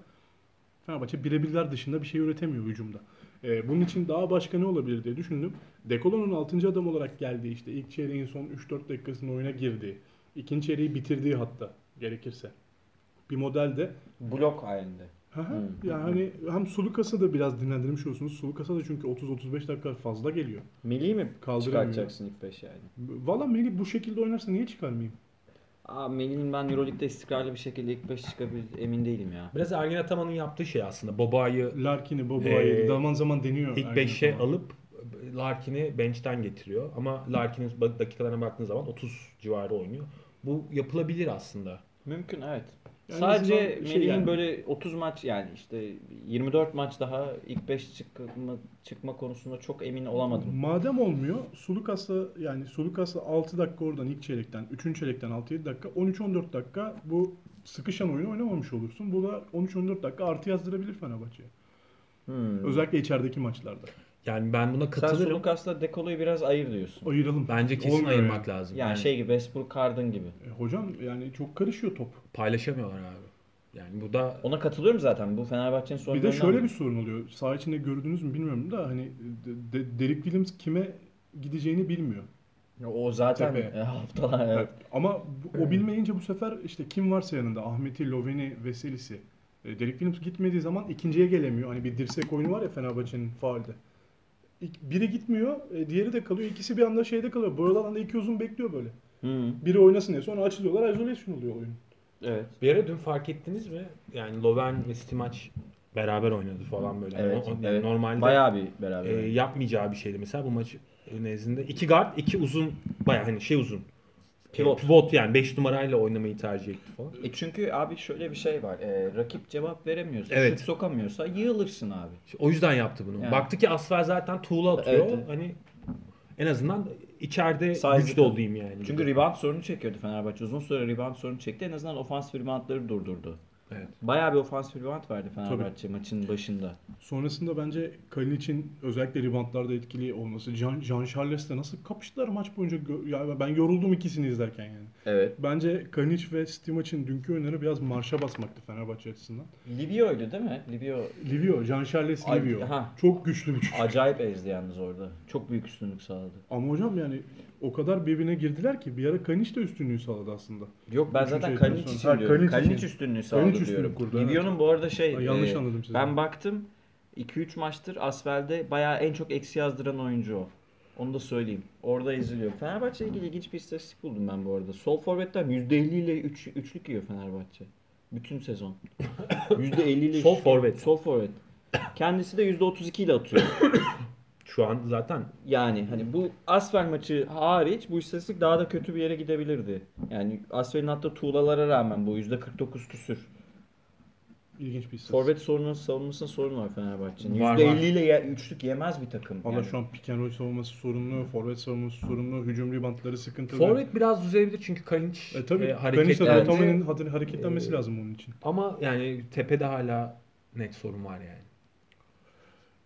[0.86, 2.98] Fenerbahçe birebirler dışında bir şey üretemiyor hücumda.
[3.44, 5.54] Ee, bunun için daha başka ne olabilir diye düşündüm.
[5.86, 6.70] Dekolo'nun 6.
[6.70, 9.98] adam olarak geldiği işte ilk çeyreğin son 3-4 dakikasında oyuna girdiği,
[10.36, 12.52] ikinci çeyreği bitirdiği hatta gerekirse.
[13.32, 15.04] Bir modelde Blok halinde.
[15.34, 15.44] Hmm.
[15.84, 18.34] yani hem Sulukas'ı da biraz dinlendirmiş olsunuz.
[18.34, 20.62] Sulukas'a da çünkü 30-35 dakika fazla geliyor.
[20.84, 21.64] Melih'i mi Kaldıramıyor.
[21.66, 22.78] çıkartacaksın ilk beş yani?
[23.00, 25.14] Valla Melih bu şekilde oynarsa niye çıkarmayayım?
[26.10, 29.52] Melih'in ben Euroleague'de istikrarlı bir şekilde ilk 5 çıkabilir emin değilim ya.
[29.56, 31.18] Biraz Ergin Ataman'ın yaptığı şey aslında.
[31.18, 33.78] Boba'yı Larkin'i, Boboa'yı Ee, zaman zaman deniyor.
[33.78, 34.50] ilk Ergin 5'e Ataman.
[34.50, 34.74] alıp
[35.36, 36.90] Larkin'i bench'ten getiriyor.
[36.98, 40.06] Ama Larkin'in dakikalarına baktığın zaman 30 civarı oynuyor.
[40.44, 41.80] Bu yapılabilir aslında.
[42.06, 42.66] Mümkün evet.
[43.10, 45.94] Yani Sadece şey Melih'in yani- böyle 30 maç yani işte
[46.28, 50.56] 24 maç daha ilk 5 çıkma, çıkma konusunda çok emin olamadım.
[50.56, 55.00] Madem olmuyor Sulukas'la yani Sulukas'la 6 dakika oradan ilk çeyrekten 3.
[55.00, 59.14] çeyrekten 6-7 dakika 13-14 dakika bu sıkışan oyunu oynamamış olursun.
[59.14, 61.50] Bu da 13-14 dakika artı yazdırabilir Fenerbahçe'ye.
[62.26, 62.66] Hmm.
[62.66, 63.88] Özellikle içerideki maçlarda.
[64.26, 65.32] Yani ben buna Sen katılırım.
[65.32, 67.10] Sulukas'la Dekolo'yu biraz ayır diyorsun.
[67.10, 67.48] Ayıralım.
[67.48, 68.58] Bence kesin Olmuyor ayırmak yani.
[68.60, 68.78] lazım.
[68.78, 70.28] Yani, şey gibi Westbrook Harden gibi.
[70.48, 72.08] E, hocam yani çok karışıyor top.
[72.34, 73.78] paylaşamıyorlar abi.
[73.80, 75.38] Yani bu da Ona katılıyorum zaten.
[75.38, 76.32] Bu Fenerbahçe'nin Bir sorunlarından.
[76.34, 76.64] de şöyle biri.
[76.64, 77.30] bir sorun oluyor.
[77.30, 79.12] Saha içinde gördünüz mü bilmiyorum da hani
[79.46, 80.92] de, de- Derek Williams kime
[81.42, 82.24] gideceğini bilmiyor.
[82.94, 83.72] O zaten Tepeye.
[83.82, 84.70] e, haftalar evet.
[84.92, 85.18] Ama
[85.54, 89.20] bu- o bilmeyince bu sefer işte kim varsa yanında Ahmet'i, Loveni, Veselis'i.
[89.66, 91.70] E, Derek Williams gitmediği zaman ikinciye gelemiyor.
[91.70, 93.72] Hani bir dirsek oyunu var ya Fenerbahçe'nin faalde.
[94.82, 96.50] Biri gitmiyor, e, diğeri de kalıyor.
[96.50, 97.58] İkisi bir anda şeyde kalıyor.
[97.58, 98.90] Bu alanda iki uzun bekliyor böyle.
[99.22, 100.22] Hı, Biri oynasın diye.
[100.22, 101.74] Sonra açılıyorlar, isolation oluyor oyun.
[102.24, 102.46] evet.
[102.62, 103.86] bir ara dün fark ettiniz mi?
[104.14, 105.38] Yani Loven ve Stimac
[105.96, 107.18] beraber oynadı falan böyle.
[107.20, 107.84] Evet, yani evet.
[107.84, 109.10] Normalde Bayağı bir beraber.
[109.10, 110.76] e, yapmayacağı bir şeydi mesela bu maç
[111.22, 111.64] nezdinde.
[111.64, 112.72] iki guard, iki uzun
[113.08, 113.82] bayağı hani şey uzun.
[114.54, 114.82] Pivot.
[114.82, 117.12] Pivot yani 5 numarayla oynamayı tercih etti falan.
[117.24, 118.80] E çünkü abi şöyle bir şey var.
[118.80, 120.52] E, rakip cevap veremiyorsa, Evet.
[120.58, 122.16] şut sokamıyorsa yığılırsın abi.
[122.40, 123.24] O yüzden yaptı bunu.
[123.24, 123.32] Yani.
[123.32, 125.08] Baktı ki Asfer zaten tuğla atıyor.
[125.10, 125.28] Evet.
[125.28, 125.56] Hani
[126.38, 126.86] en azından
[127.20, 128.76] içeride Size güçlü olayım yani.
[128.88, 130.44] Çünkü rebound sorunu çekiyordu Fenerbahçe.
[130.44, 131.66] Uzun süre rebound sorunu çekti.
[131.66, 133.38] En azından ofansif reboundları durdurdu.
[133.78, 133.88] Evet.
[134.02, 136.76] Bayağı bir ofansif rebound verdi Fenerbahçe maçın başında.
[137.00, 140.52] Sonrasında bence Kalinic'in özellikle reboundlarda etkili olması.
[140.56, 142.78] Jean, Jean Charles'le nasıl kapıştılar maç boyunca.
[143.08, 144.86] Ya ben yoruldum ikisini izlerken yani.
[145.06, 145.36] Evet.
[145.40, 149.46] Bence Kalinic ve Stimac'in dünkü oyunları biraz marşa basmaktı Fenerbahçe açısından.
[149.80, 150.62] Livio'ydu değil mi?
[150.72, 152.70] Livio Livio, Jean Charles Ay- Livio.
[152.70, 152.92] ha.
[153.02, 153.80] Çok güçlü bir çocuk.
[153.80, 155.10] acayip ezdi yalnız orada.
[155.28, 156.34] Çok büyük üstünlük sağladı.
[156.50, 157.22] Ama hocam yani
[157.64, 160.66] o kadar birbirine girdiler ki bir ara Kalinic de üstünlüğü sağladı aslında.
[160.92, 161.96] Yok ben Üçüncü zaten Kalinic sonra.
[161.96, 162.48] için Ha, diyorum.
[162.48, 163.96] Kalinic üstünlüğü sağladı Kalinic üstünlüğü diyorum.
[163.96, 164.30] kurdu, evet.
[164.30, 165.94] Livio'nun bu arada şey Ay, yanlış e, anladım sizi.
[165.94, 166.66] Ben baktım
[167.18, 170.50] 2-3 maçtır Asfel'de bayağı en çok eksi yazdıran oyuncu o.
[170.98, 171.64] Onu da söyleyeyim.
[171.84, 172.52] Orada eziliyor.
[172.60, 174.74] Fenerbahçe ile ilgili ilginç bir istatistik buldum ben bu arada.
[174.74, 177.66] Sol forvetten %50 ile 3, üçlük yiyor Fenerbahçe.
[178.12, 178.76] Bütün sezon.
[179.50, 180.80] %50 ile Sol forvet.
[180.80, 181.30] Sol forvet.
[181.96, 183.42] Kendisi de %32 ile atıyor.
[184.46, 189.02] Şu an zaten Yani hani bu Asfer maçı hariç bu istatistik daha da kötü bir
[189.02, 189.82] yere gidebilirdi.
[190.12, 193.28] Yani Asfer'in attığı tuğlalara rağmen bu %49 küsür.
[194.60, 195.12] İlginç bir istatistik.
[195.12, 197.40] Forvet sorunu, savunmasının sorunu var Fenerbahçe'nin.
[197.40, 197.78] Var, %50 var.
[197.78, 199.44] ile ye- üçlük yemez bir takım.
[199.44, 199.66] Valla Yani.
[199.66, 203.60] şu an pick and roll savunması sorunlu, forvet savunması sorunlu, hücum reboundları sıkıntılı.
[203.60, 205.74] forvet biraz düzelebilir çünkü Kalinic E tabii e.
[206.42, 208.34] Rotaman'ın hadi- hareketlenmesi Ee, lazım onun için.
[208.44, 210.18] ama yani tepede hala
[210.56, 211.44] net sorun var yani.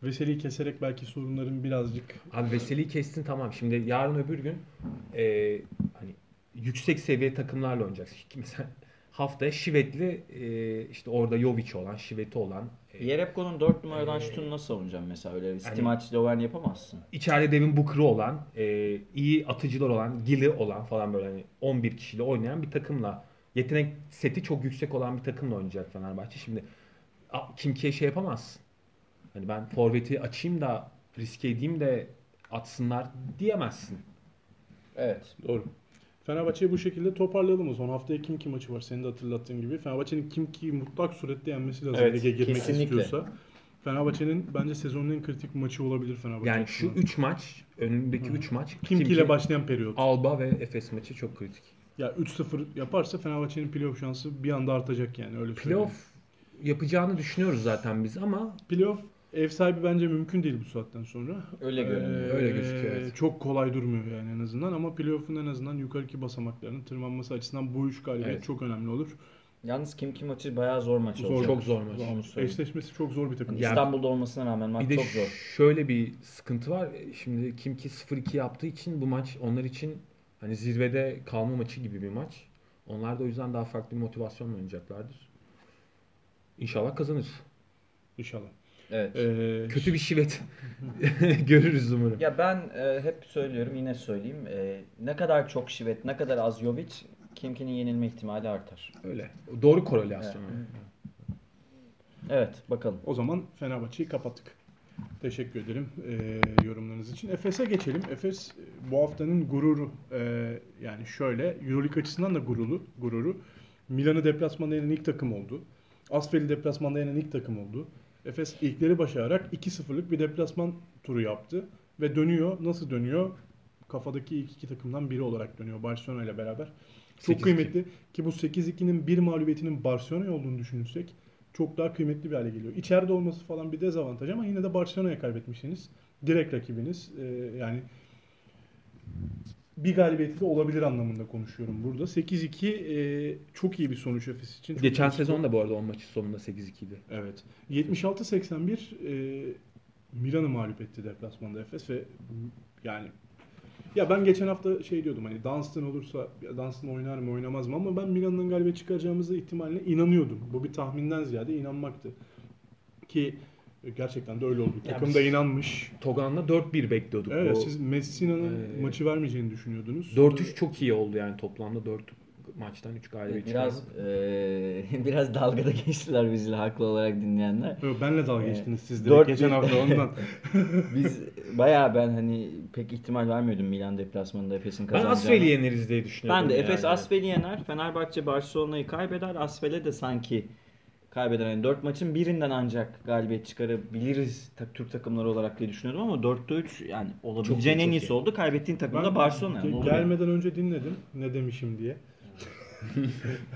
[0.03, 3.53] Veseli'yi keserek belki sorunların birazcık Abi Veseli'yi kestin tamam.
[3.53, 4.55] Şimdi yarın öbür gün
[5.15, 5.62] e,
[5.99, 6.12] hani
[6.55, 8.17] yüksek seviye takımlarla oynayacaksın.
[8.36, 8.69] Mesela
[9.12, 14.65] haftaya Şivetli e, işte orada Jovic olan, Şiveti olan e, Yerepko'nun 4 numaradan şutunu nasıl
[14.65, 15.36] savunacaksın mesela?
[15.36, 16.99] Öyle bir Stimac, Lovern yapamazsın.
[17.12, 22.23] içeride Devin Booker'ı olan, e, iyi atıcılar olan, Gil'i olan falan böyle hani 11 kişiyle
[22.23, 26.39] oynayan bir takımla yetenek seti çok yüksek olan bir takımla oynayacak Fenerbahçe.
[26.39, 26.63] Şimdi
[27.29, 28.62] a- Kimki'ye şey yapamazsın.
[29.38, 32.08] Hani ben forveti açayım da riske edeyim de
[32.52, 33.08] atsınlar
[33.39, 33.97] diyemezsin.
[34.95, 35.36] Evet.
[35.47, 35.63] Doğru.
[36.23, 37.89] Fenerbahçe'yi bu şekilde toparlayalım o zaman.
[37.89, 39.78] Haftaya kim kim maçı var senin de hatırlattığın gibi.
[39.78, 42.84] Fenerbahçe'nin kim ki mutlak surette yenmesi lazım Evet, lige girmek kesinlikle.
[42.84, 43.32] istiyorsa.
[43.84, 46.50] Fenerbahçe'nin bence sezonun en kritik maçı olabilir Fenerbahçe.
[46.50, 49.93] Yani şu 3 maç, önündeki 3 maç kim ki ile başlayan periyot.
[50.00, 51.63] Alba ve Efes maçı çok kritik.
[51.97, 55.63] Ya 3-0 yaparsa Fenerbahçe'nin playoff şansı bir anda artacak yani öyle söyleyeyim.
[55.63, 55.91] Playoff
[56.63, 59.00] yapacağını düşünüyoruz zaten biz ama Playoff
[59.38, 61.43] ev sahibi bence mümkün değil bu saatten sonra.
[61.62, 62.36] Öyle görünüyor.
[62.36, 63.15] Öyle gözüküyor, evet.
[63.15, 67.89] Çok kolay durmuyor yani en azından ama playoff'un en azından yukarıki basamaklarının tırmanması açısından bu
[67.89, 68.43] üç galibiyet Evet.
[68.43, 69.17] çok önemli olur.
[69.63, 71.45] Yalnız kim kim maçı bayağı zor maç Zor, olacak.
[71.47, 72.38] çok zor maç.
[72.38, 73.58] Eşleşmesi çok zor bir takım.
[73.58, 75.28] Ya- İstanbul'da olmasına rağmen maç bir de çok zor.
[75.56, 76.89] şöyle bir sıkıntı var.
[77.23, 79.97] Şimdi kim ki 0-2 yaptığı için bu maç onlar için
[80.39, 82.43] hani zirvede kalma maçı gibi bir maç.
[82.88, 85.30] Onlar da o yüzden daha farklı bir motivasyonla oynayacaklardır.
[86.60, 87.28] İnşallah kazanır.
[88.17, 88.47] İnşallah.
[88.91, 89.15] Evet.
[89.15, 90.41] Ee, Kötü bir şivet
[91.47, 92.19] görürüz umarım.
[92.19, 94.47] Ya ben e, hep söylüyorum yine söyleyeyim.
[94.50, 96.93] E, ne kadar çok şivet, ne kadar az Jovic
[97.36, 98.93] Kimki'nin yenilme ihtimali artar.
[99.04, 99.30] Öyle.
[99.62, 100.43] Doğru korelasyon.
[102.30, 103.00] Evet bakalım.
[103.06, 104.58] O zaman Fenerbahçe'yi kapattık.
[105.21, 107.30] Teşekkür ederim e, yorumlarınız için.
[107.30, 108.02] Efes'e geçelim.
[108.12, 108.52] Efes
[108.91, 109.91] bu haftanın gururu.
[110.12, 110.19] E,
[110.82, 112.84] yani şöyle Euroleague açısından da gururu.
[112.97, 113.38] gururu.
[113.89, 115.62] Milan'ı deplasmanda yenen ilk takım oldu.
[116.12, 117.88] Asfel'i deplasmanda yenen ilk takım oldu.
[118.28, 121.66] Efes ilkleri başararak 2-0'lık bir deplasman turu yaptı.
[122.00, 122.58] Ve dönüyor.
[122.62, 123.32] Nasıl dönüyor?
[123.88, 126.68] Kafadaki ilk iki takımdan biri olarak dönüyor Barcelona ile beraber.
[127.22, 127.42] Çok 8-2.
[127.42, 131.16] kıymetli ki bu 8-2'nin bir mağlubiyetinin Barcelona'ya olduğunu düşünürsek
[131.54, 132.76] çok daha kıymetli bir hale geliyor.
[132.76, 135.90] İçeride olması falan bir dezavantaj ama yine de Barcelona'ya kaybetmişsiniz.
[136.26, 137.12] Direkt rakibiniz.
[137.20, 137.24] Ee,
[137.58, 137.82] yani
[139.78, 142.04] bir galibiyeti de olabilir anlamında konuşuyorum burada.
[142.04, 144.74] 8-2 e, çok iyi bir sonuç Efes için.
[144.74, 147.02] Çok Geçen sezon da bu arada 10 maçı sonunda 8-2 idi.
[147.12, 147.44] Evet.
[147.72, 149.54] 76-81 e,
[150.13, 152.04] Milan'ı mağlup etti deplasmanda Efes ve
[152.84, 153.08] yani
[153.96, 157.98] ya ben geçen hafta şey diyordum hani Dunstan olursa Dunstan oynar mı oynamaz mı ama
[157.98, 160.40] ben Milan'dan galibiyet çıkaracağımıza ihtimaline inanıyordum.
[160.54, 162.12] Bu bir tahminden ziyade inanmaktı.
[163.10, 163.36] Ki
[163.98, 164.74] gerçekten de öyle oldu.
[164.90, 165.92] Takım da inanmış.
[166.02, 167.34] Togan'la 4-1 bekliyorduk.
[167.36, 170.18] Evet O siz Messina'nın Ee, maçı vermeyeceğini düşünüyordunuz.
[170.18, 172.02] 4-3 çok iyi oldu yani toplamda 4
[172.60, 177.78] maçtan 3 galibiyet Biraz eee, biraz dalgada geçtiler bizle haklı olarak dinleyenler.
[177.84, 180.12] Yok, benle dalga Ee, geçtiniz siz de dört geçen bir- hafta ondan.
[180.96, 181.20] Biz
[181.58, 185.13] bayağı ben hani pek ihtimal vermiyordum Milan deplasmanında Efes'in Ben kazanacağını.
[185.13, 186.44] Asfel'i yeneriz diye düşünüyordum.
[186.44, 186.94] Ben de Efes yani.
[186.94, 187.63] Asfel'i yener.
[187.63, 189.36] Fenerbahçe Barcelona'yı kaybeder.
[189.36, 190.48] Asfel'e de sanki
[191.17, 191.49] kaybeder.
[191.49, 196.56] Yani 4 maçın birinden ancak galibiyet çıkarabiliriz ta- Türk takımları olarak diye düşünüyordum ama 4'te
[196.56, 198.13] 3 yani olabileceğin en çok iyisi iyi.
[198.13, 198.34] oldu.
[198.34, 199.60] Kaybettiğin takım Ben da Barcelona.
[199.60, 199.86] ge- Yani.
[199.86, 201.97] Gelmeden önce dinledim ne demişim diye.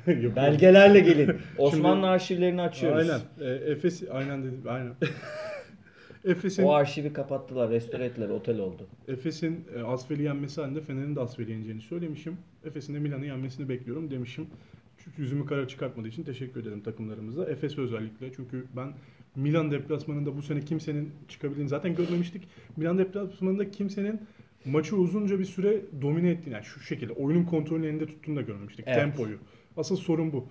[0.22, 1.36] Yok, Belgelerle gelin.
[1.58, 3.10] Osmanlı arşivlerini açıyoruz.
[3.10, 3.52] Aynen.
[3.52, 4.62] E, Efes aynen dedim.
[4.68, 4.94] Aynen.
[6.26, 8.88] Efes'in O arşivi kapattılar, restore ettiler, otel oldu.
[9.08, 12.38] Efes'in e, Asfel'i yenmesi halinde Fener'in de Asfel'i yeneceğini söylemişim.
[12.66, 14.48] Efes'in de Milan'ı yenmesini bekliyorum demişim.
[15.18, 17.46] Yüzümü kara çıkartmadığı için teşekkür ederim takımlarımıza.
[17.46, 18.94] Efes özellikle çünkü ben
[19.36, 22.48] Milan deplasmanında bu sene kimsenin çıkabildiğini zaten görmemiştik.
[22.78, 24.22] Milan deplasmanında kimsenin
[24.66, 28.86] maçı uzunca bir süre domine ettiğini yani şu şekilde oyunun kontrolünü elinde tuttuğunu da görmemiştik.
[28.88, 28.98] Evet.
[28.98, 29.38] Tempoyu.
[29.78, 30.48] Asıl sorun bu.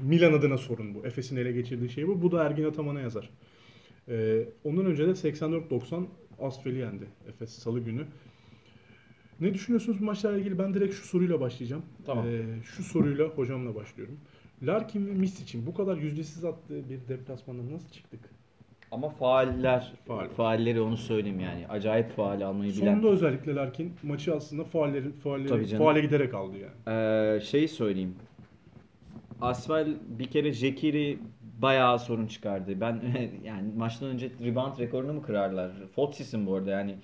[0.00, 1.06] Milan adına sorun bu.
[1.06, 2.22] Efes'in ele geçirdiği şey bu.
[2.22, 3.30] Bu da Ergin Ataman'a yazar.
[4.08, 6.04] Ee, ondan önce de 84-90
[6.38, 8.06] Asfel'i yendi Efes Salı günü.
[9.40, 10.58] Ne düşünüyorsunuz bu maçlarla ilgili?
[10.58, 11.82] Ben direkt şu soruyla başlayacağım.
[12.06, 12.26] Tamam.
[12.28, 14.16] Ee, şu soruyla hocamla başlıyorum.
[14.62, 18.20] Larkin ve Mis için bu kadar yüzdesiz attığı bir deplasmandan nasıl çıktık?
[18.90, 20.28] Ama faaller, Faal.
[20.28, 21.66] faalleri onu söyleyeyim yani.
[21.68, 22.92] Acayip faal almayı bilen.
[22.92, 26.98] Sonunda özellikle Larkin maçı aslında faallerin faalleri faale giderek aldı yani.
[26.98, 28.14] Ee, şey söyleyeyim.
[29.40, 31.18] Asfel bir kere Jekiri
[31.62, 32.80] bayağı sorun çıkardı.
[32.80, 33.00] Ben
[33.44, 35.70] yani maçtan önce rebound rekorunu mu kırarlar?
[35.94, 36.94] Foxy'sin bu arada yani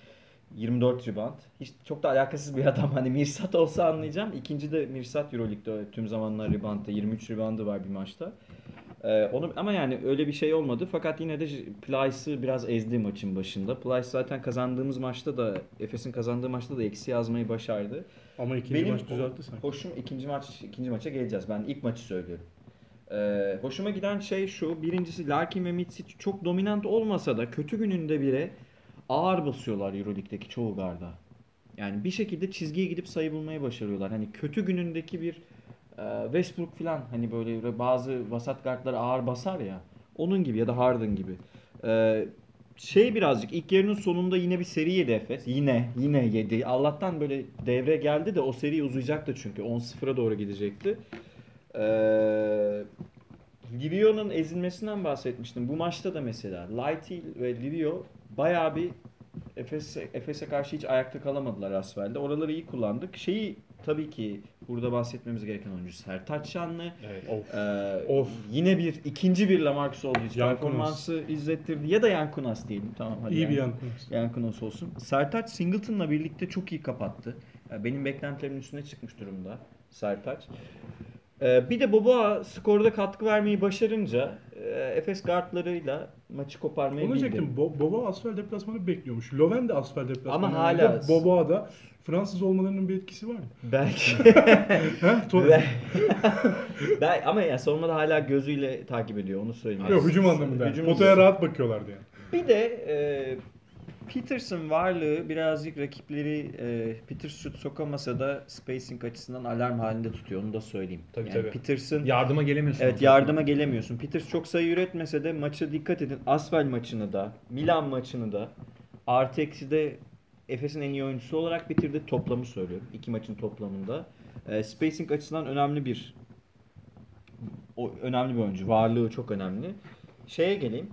[0.56, 1.34] 24 rebound.
[1.60, 2.90] Hiç çok da alakasız bir adam.
[2.92, 4.32] Hani Mirsat olsa anlayacağım.
[4.38, 8.32] İkinci de Mirsat Euroleague'de tüm zamanlar reboundda 23 reboundı var bir maçta.
[9.04, 10.88] Ee, onu ama yani öyle bir şey olmadı.
[10.92, 11.46] Fakat yine de
[11.82, 13.80] Plyce'ı biraz ezdi maçın başında.
[13.80, 18.04] Plyce zaten kazandığımız maçta da Efes'in kazandığı maçta da eksi yazmayı başardı.
[18.38, 19.62] Ama ikinci Benim maç düzeltti sanki.
[19.62, 21.48] Hoşum ikinci maç ikinci maça geleceğiz.
[21.48, 22.44] Ben ilk maçı söylüyorum.
[23.12, 24.82] Ee, hoşuma giden şey şu.
[24.82, 28.50] Birincisi Larkin ve Mitsic çok dominant olmasa da kötü gününde bile
[29.08, 31.10] ağır basıyorlar Euroleague'deki çoğu garda.
[31.76, 34.10] Yani bir şekilde çizgiye gidip sayı bulmayı başarıyorlar.
[34.10, 35.42] Hani kötü günündeki bir
[35.98, 39.80] e, Westbrook falan hani böyle bazı vasat guardlar ağır basar ya.
[40.16, 41.32] Onun gibi ya da Harden gibi.
[41.84, 42.24] Ee,
[42.76, 45.42] şey birazcık ilk yarının sonunda yine bir seri yedi Efes.
[45.46, 46.66] Yine yine yedi.
[46.66, 50.98] Allah'tan böyle devre geldi de o seri uzayacaktı çünkü 10-0'a doğru gidecekti.
[51.74, 51.80] Ee,
[53.80, 55.68] Livio'nun ezilmesinden bahsetmiştim.
[55.68, 58.90] Bu maçta da mesela Lighty ve Livio bayağı bir
[59.56, 62.18] Efes'e Efes'e karşı hiç ayakta kalamadılar Asfel'de.
[62.18, 63.16] Oraları iyi kullandık.
[63.16, 66.92] Şeyi tabii ki burada bahsetmemiz gereken oyuncu Sertaç Şanlı.
[67.06, 67.24] Evet.
[67.28, 67.54] Of.
[67.54, 68.28] Ee, Of.
[68.50, 71.88] Yine bir ikinci bir Lamarcus Aldridge performansı izlettirdi.
[71.88, 72.90] Ya da Yankunas diyelim.
[72.98, 73.34] Tamam hadi.
[73.34, 74.10] İyi bir Yan- Yankunas.
[74.10, 74.90] Yankunas olsun.
[74.98, 77.36] Sertaç Singleton'la birlikte çok iyi kapattı.
[77.70, 79.58] Yani benim beklentilerimin üstüne çıkmış durumda
[79.90, 80.44] Sertaç.
[81.42, 87.36] Ee, bir de Boboa skorda katkı vermeyi başarınca e, Efes guardlarıyla maçı koparmayı Onu bildi.
[87.56, 89.34] Bo- Boba Asfel deplasmanı bekliyormuş.
[89.34, 90.34] Loven de Asfel deplasmanı.
[90.34, 91.70] Ama hala- Boba da
[92.04, 93.40] Fransız olmalarının bir etkisi var mı?
[93.62, 94.16] Belki.
[97.00, 99.92] Ben, ama ya savunmada hala gözüyle takip ediyor onu söyleyeyim.
[99.92, 100.66] Yok hücum anlamında.
[100.66, 102.02] Hücum Potaya rahat bakıyorlardı yani.
[102.32, 102.94] Bir de e,
[104.14, 110.42] Peterson varlığı birazcık rakipleri e, Peter şut sokamasa da spacing açısından alarm halinde tutuyor.
[110.42, 111.02] Onu da söyleyeyim.
[111.12, 111.50] Tabii, yani tabii.
[111.50, 112.84] Peterson Yardıma gelemiyorsun.
[112.84, 113.98] Evet yardıma gelemiyorsun.
[113.98, 116.18] Peters çok sayı üretmese de maça dikkat edin.
[116.26, 118.48] Asvel maçını da, Milan maçını da
[119.06, 119.96] artı eksi de
[120.48, 122.06] Efes'in en iyi oyuncusu olarak bitirdi.
[122.06, 122.86] Toplamı söylüyorum.
[122.92, 124.06] İki maçın toplamında.
[124.48, 126.14] E, spacing açısından önemli bir
[127.76, 128.68] o önemli bir oyuncu.
[128.68, 129.70] Varlığı çok önemli.
[130.26, 130.90] Şeye geleyim.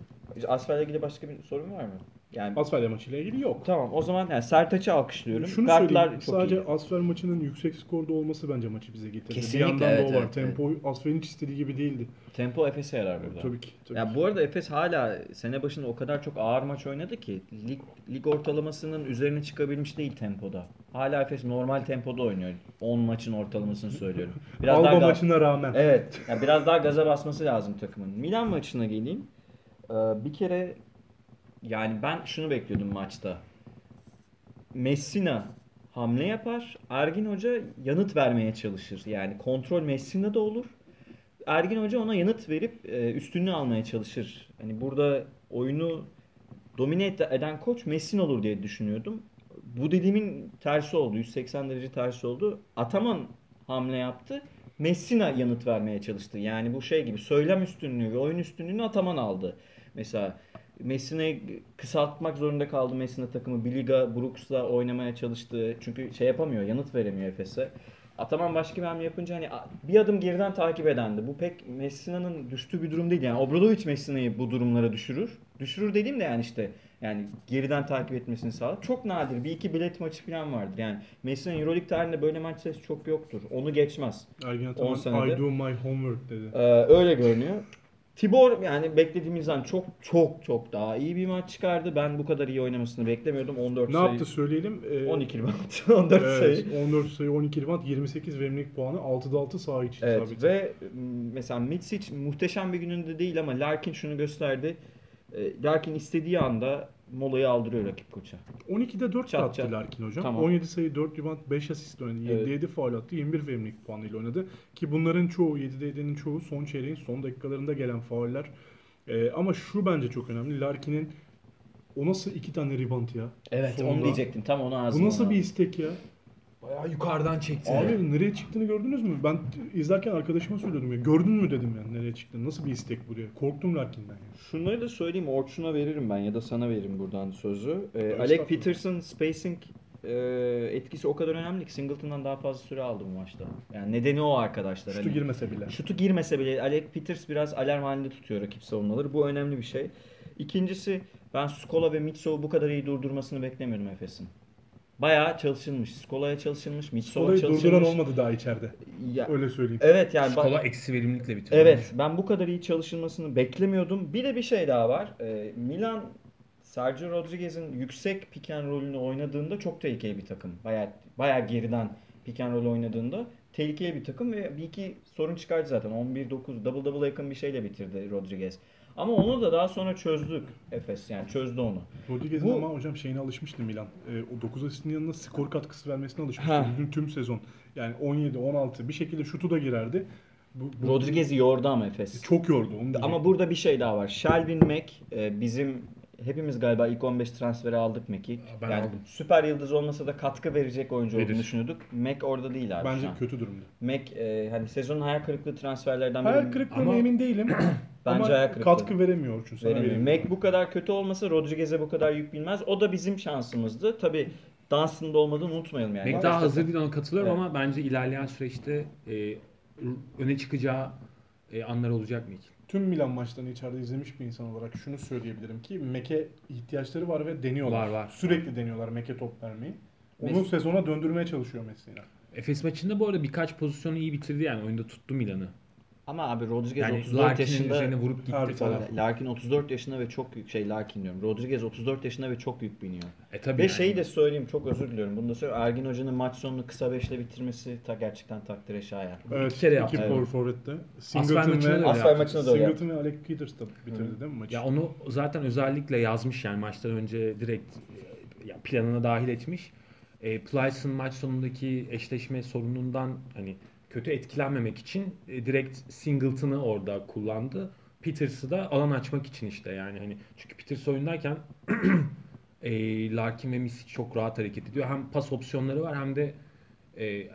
[0.48, 2.00] Asfel'le ilgili başka bir sorun var mı?
[2.34, 3.66] Yani Asfalya maçıyla ilgili yok.
[3.66, 5.48] tamam o zaman yani Sertaç'ı alkışlıyorum.
[5.48, 6.20] Şunu Kartlar söyleyeyim.
[6.26, 6.62] çok Sadece iyi.
[6.68, 9.34] Asfer maçının yüksek skorda olması bence maçı bize getirdi.
[9.34, 10.22] Kesinlikle, bir yandan evet, da o var.
[10.24, 12.08] evet, Tempo Asfer'in hiç istediği gibi değildi.
[12.34, 13.40] Tempo Efes'e yarar burada.
[13.42, 13.70] Tabii ki.
[13.88, 14.16] Tabii Ya ki.
[14.16, 18.28] bu arada Efes hala sene başında o kadar çok ağır maç oynadı ki lig, lig
[18.28, 20.66] ortalamasının üzerine çıkabilmiş değil tempoda.
[20.94, 22.54] Hala Efes normal tempoda oynuyor.
[22.82, 24.34] 10 maçın ortalamasını söylüyorum.
[24.62, 25.74] Biraz Alba daha maçına rağmen.
[25.76, 26.22] Evet.
[26.30, 28.10] ya biraz daha gaza basması lazım takımın.
[28.10, 29.28] Milan maçına geleyim.
[29.90, 29.94] Ee,
[30.26, 30.76] bir kere
[31.62, 33.38] yani ben şunu bekliyordum maçta.
[34.74, 35.48] Messina
[35.92, 36.78] hamle yapar.
[36.90, 39.02] Ergin Hoca yanıt vermeye çalışır.
[39.06, 40.66] Yani kontrol Messina'da olur.
[41.48, 44.50] Ergin Hoca ona yanıt verip e, üstünlüğü almaya çalışır.
[44.62, 46.06] Hani burada oyunu
[46.78, 49.22] domine eden koç Messin olur diye düşünüyordum.
[49.64, 51.18] Bu dediğimin tersi oldu.
[51.18, 52.60] 180 derece tersi oldu.
[52.76, 53.28] Ataman
[53.68, 54.44] hamle yaptı.
[54.80, 56.38] Messina yanıt vermeye çalıştı.
[56.38, 59.56] Yani bu şey gibi söylem üstünlüğü ve oyun üstünlüğünü Ataman aldı.
[59.94, 60.40] Mesela
[60.80, 61.40] Messina'yı
[61.78, 63.66] kısaltmak zorunda kaldı Messina takımı.
[63.66, 65.76] Biliga Brooks'la oynamaya çalıştı.
[65.80, 67.70] Çünkü şey yapamıyor, yanıt veremiyor Efes'e.
[68.18, 69.50] Ataman başka bir hamle yapınca hani
[69.84, 71.28] bir adım geriden takip edendi.
[71.28, 73.22] Bu pek Messina'nın düştüğü bir durum değil.
[73.22, 75.38] Yani Obradovic Messina'yı bu durumlara düşürür.
[75.60, 78.82] Düşürür dediğim de yani işte yani geriden takip etmesini sağlar.
[78.82, 79.44] Çok nadir.
[79.44, 80.78] Bir iki bilet maçı falan vardır.
[80.78, 83.42] Yani Messina'nın Euroleague tarihinde böyle maç sayısı çok yoktur.
[83.52, 84.28] Onu geçmez.
[84.46, 85.30] Ergin 10 Ataman.
[85.30, 86.52] I do my homework dedi.
[86.54, 87.56] Ee, öyle görünüyor.
[88.20, 91.94] Tibor yani beklediğimizden çok çok çok daha iyi bir maç çıkardı.
[91.96, 93.58] Ben bu kadar iyi oynamasını beklemiyordum.
[93.58, 94.08] 14 Ne sayı.
[94.10, 94.82] yaptı söyleyelim.
[94.92, 95.54] Ee, 12 rebound,
[96.06, 96.86] 14 evet, sayı.
[96.86, 100.44] 14 sayı, 12 rebound, 28 verimlilik puanı, 6'da 6 saha içi Evet isabeti.
[100.48, 100.74] ve
[101.34, 104.78] mesela Mitsic muhteşem bir gününde değil ama Larkin şunu gösterdi.
[105.34, 108.38] E, Larkin istediği anda molayı aldırıyor rakip koça.
[108.70, 109.72] 12'de 4 Çat attı çat.
[109.72, 110.24] Larkin hocam.
[110.24, 110.44] Tamam.
[110.44, 112.24] 17 sayı, 4 rebound, 5 asist oynadı.
[112.24, 112.48] 7'de Evet.
[112.48, 113.16] 7 faul attı.
[113.16, 114.48] 21 verimlilik puanıyla oynadı.
[114.76, 118.46] Ki bunların çoğu, 7'de 7'nin çoğu son çeyreğin son dakikalarında gelen fauller.
[119.08, 120.60] Ee, ama şu bence çok önemli.
[120.60, 121.10] Larkin'in
[121.96, 123.30] o nasıl iki tane rebound ya?
[123.52, 123.94] Evet Sonunda.
[123.94, 124.42] onu diyecektim.
[124.42, 125.90] Tam onu Bu ağzıma nasıl bir istek ya?
[126.70, 127.72] Bayağı yukarıdan çekti.
[127.72, 129.18] Abi nereye çıktığını gördünüz mü?
[129.24, 129.40] Ben
[129.74, 130.98] izlerken arkadaşıma söylüyordum ya.
[131.00, 132.46] Gördün mü dedim yani nereye çıktığını.
[132.46, 133.34] Nasıl bir istek buraya?
[133.36, 134.20] Korktum Larkin'den ya.
[134.52, 135.28] Şunları da söyleyeyim.
[135.28, 137.78] Orçun'a veririm ben ya da sana veririm buradan sözü.
[137.96, 138.46] Ee, Alec.
[138.46, 139.58] Peterson spacing
[140.04, 140.14] e,
[140.74, 143.46] etkisi o kadar önemli ki Singleton'dan daha fazla süre aldı bu maçta.
[143.74, 144.94] Yani nedeni o arkadaşlar.
[144.94, 145.70] Şutu Hani- girmese bile.
[145.70, 149.14] Şutu girmese bile Alec Peters biraz alarm halinde tutuyor rakip savunmaları.
[149.14, 149.90] Bu önemli bir şey.
[150.40, 151.02] İkincisi
[151.34, 154.28] ben Skola ve Mitsov'u bu kadar iyi durdurmasını beklemiyordum Efes'in.
[155.00, 155.96] Bayağı çalışılmış.
[155.96, 157.64] Skola'ya çalışılmış, Mitsov'a Olayı çalışılmış.
[157.64, 158.72] durduran olmadı daha içeride.
[159.14, 159.80] Ya, Öyle söyleyeyim.
[159.84, 161.56] evet yani Skola eksi verimlilikle bitirdi.
[161.56, 164.14] Evet, ben bu kadar iyi çalışılmasını beklemiyordum.
[164.14, 165.14] Bir de bir şey daha var.
[165.22, 166.06] Ee, Milan
[166.64, 170.52] Sergio Rodriguez'in yüksek pick and roll'ünü oynadığında çok tehlikeli bir takım.
[170.66, 171.90] Bayağı bayağı geriden
[172.26, 175.92] pick and roll oynadığında tehlikeli bir takım ve bir iki sorun çıkardı zaten.
[175.92, 178.60] 11-9 double double yakın bir şeyle bitirdi Rodriguez.
[178.98, 181.78] Ama onu da daha sonra çözdük Efes yani çözdü onu.
[182.10, 183.88] Rodriguez'in Bu- ama hocam şeyine alışmıştı Milan.
[184.10, 186.66] Ee, o 9 asistin yanına skor katkısı vermesine alışmıştı.
[186.74, 187.40] Bütün tüm sezon.
[187.76, 190.06] Yani 17, 16 bir şekilde şutu da girerdi.
[190.56, 192.22] Bu, bu- Rodriguez'i yordu ama Efes.
[192.22, 192.92] çok yordu onu.
[193.06, 194.08] Ama burada bir şey daha var.
[194.08, 195.82] Shelvin Mack e, bizim
[196.26, 198.40] hepimiz galiba ilk 15 transferi aldık Mack'i.
[198.62, 199.00] Ben yani aldım.
[199.06, 201.26] süper yıldız olmasa da katkı verecek oyuncu Verir.
[201.26, 201.82] olduğunu düşünüyorduk.
[201.92, 203.16] Mack orada değil abi Bence şu an.
[203.18, 203.66] kötü durumda.
[203.82, 206.32] Mack e, hani sezonun hayal kırıklığı transferlerden biri.
[206.34, 207.48] Hayal kırıklığına Ama- emin değilim.
[208.06, 208.64] Bence Ama hayal kırıklığı.
[208.64, 210.18] katkı veremiyor çünkü sana Veremiyor.
[210.18, 212.62] Mack bu kadar kötü olmasa Rodriguez'e bu kadar yük bilmez.
[212.68, 213.98] O da bizim şansımızdı.
[213.98, 214.30] Tabi
[214.72, 216.12] Dunstan'da olmadığını unutmayalım yani.
[216.12, 217.42] Mac daha hazır değil ona katılıyorum Evet.
[217.42, 219.36] ama bence ilerleyen süreçte e,
[220.20, 220.90] öne çıkacağı
[221.52, 222.42] e, anlar olacak Mac.
[222.68, 227.44] Tüm Milan maçlarını içeride izlemiş bir insan olarak şunu söyleyebilirim ki Mek'e ihtiyaçları var ve
[227.44, 227.88] deniyorlar.
[227.88, 228.08] Var, var.
[228.08, 229.74] Sürekli deniyorlar Mek'e top vermeyi.
[230.20, 232.06] Onu Mes- sezona döndürmeye çalışıyor mesela.
[232.36, 235.50] Efes maçında bu arada birkaç pozisyonu iyi bitirdi yani oyunda tuttu Milan'ı.
[236.10, 237.98] Ama abi Rodriguez Yani 34 Larkin'in yaşında.
[237.98, 238.82] vurup gitti Harbi falan.
[238.96, 241.22] Larkin 34 yaşında ve çok yük şey Larkin diyorum.
[241.22, 243.04] Rodriguez 34 yaşında ve çok yük biniyor.
[243.34, 243.72] E tabii Ve yani.
[243.72, 245.18] şeyi de söyleyeyim çok özür diliyorum.
[245.18, 245.64] Bunu da söyleyeyim.
[245.64, 249.18] Ergin Hoca'nın maç sonunu kısa beşle bitirmesi ta gerçekten takdire şayan.
[249.32, 249.96] Evet, kere yaptı.
[249.96, 250.12] iki Evet.
[250.98, 252.52] Asfer Singleton maçında ve Asfer maçında da.
[252.52, 254.54] Singleton ve Alec Peters da bitirdi değil mi maçı?
[254.54, 259.72] Ya onu zaten özellikle yazmış yani maçtan önce direkt e, ya planına dahil etmiş.
[260.22, 263.56] E, Plyce'ın maç sonundaki eşleşme sorunundan hani
[263.90, 267.72] kötü etkilenmemek için e, direkt Singleton'ı orada kullandı.
[268.02, 271.38] Peters'ı da alan açmak için işte yani hani çünkü Peters oyundayken
[272.62, 274.88] e, Larkin ve Misic çok rahat hareket ediyor.
[274.90, 276.34] Hem pas opsiyonları var hem de
[276.98, 277.28] e,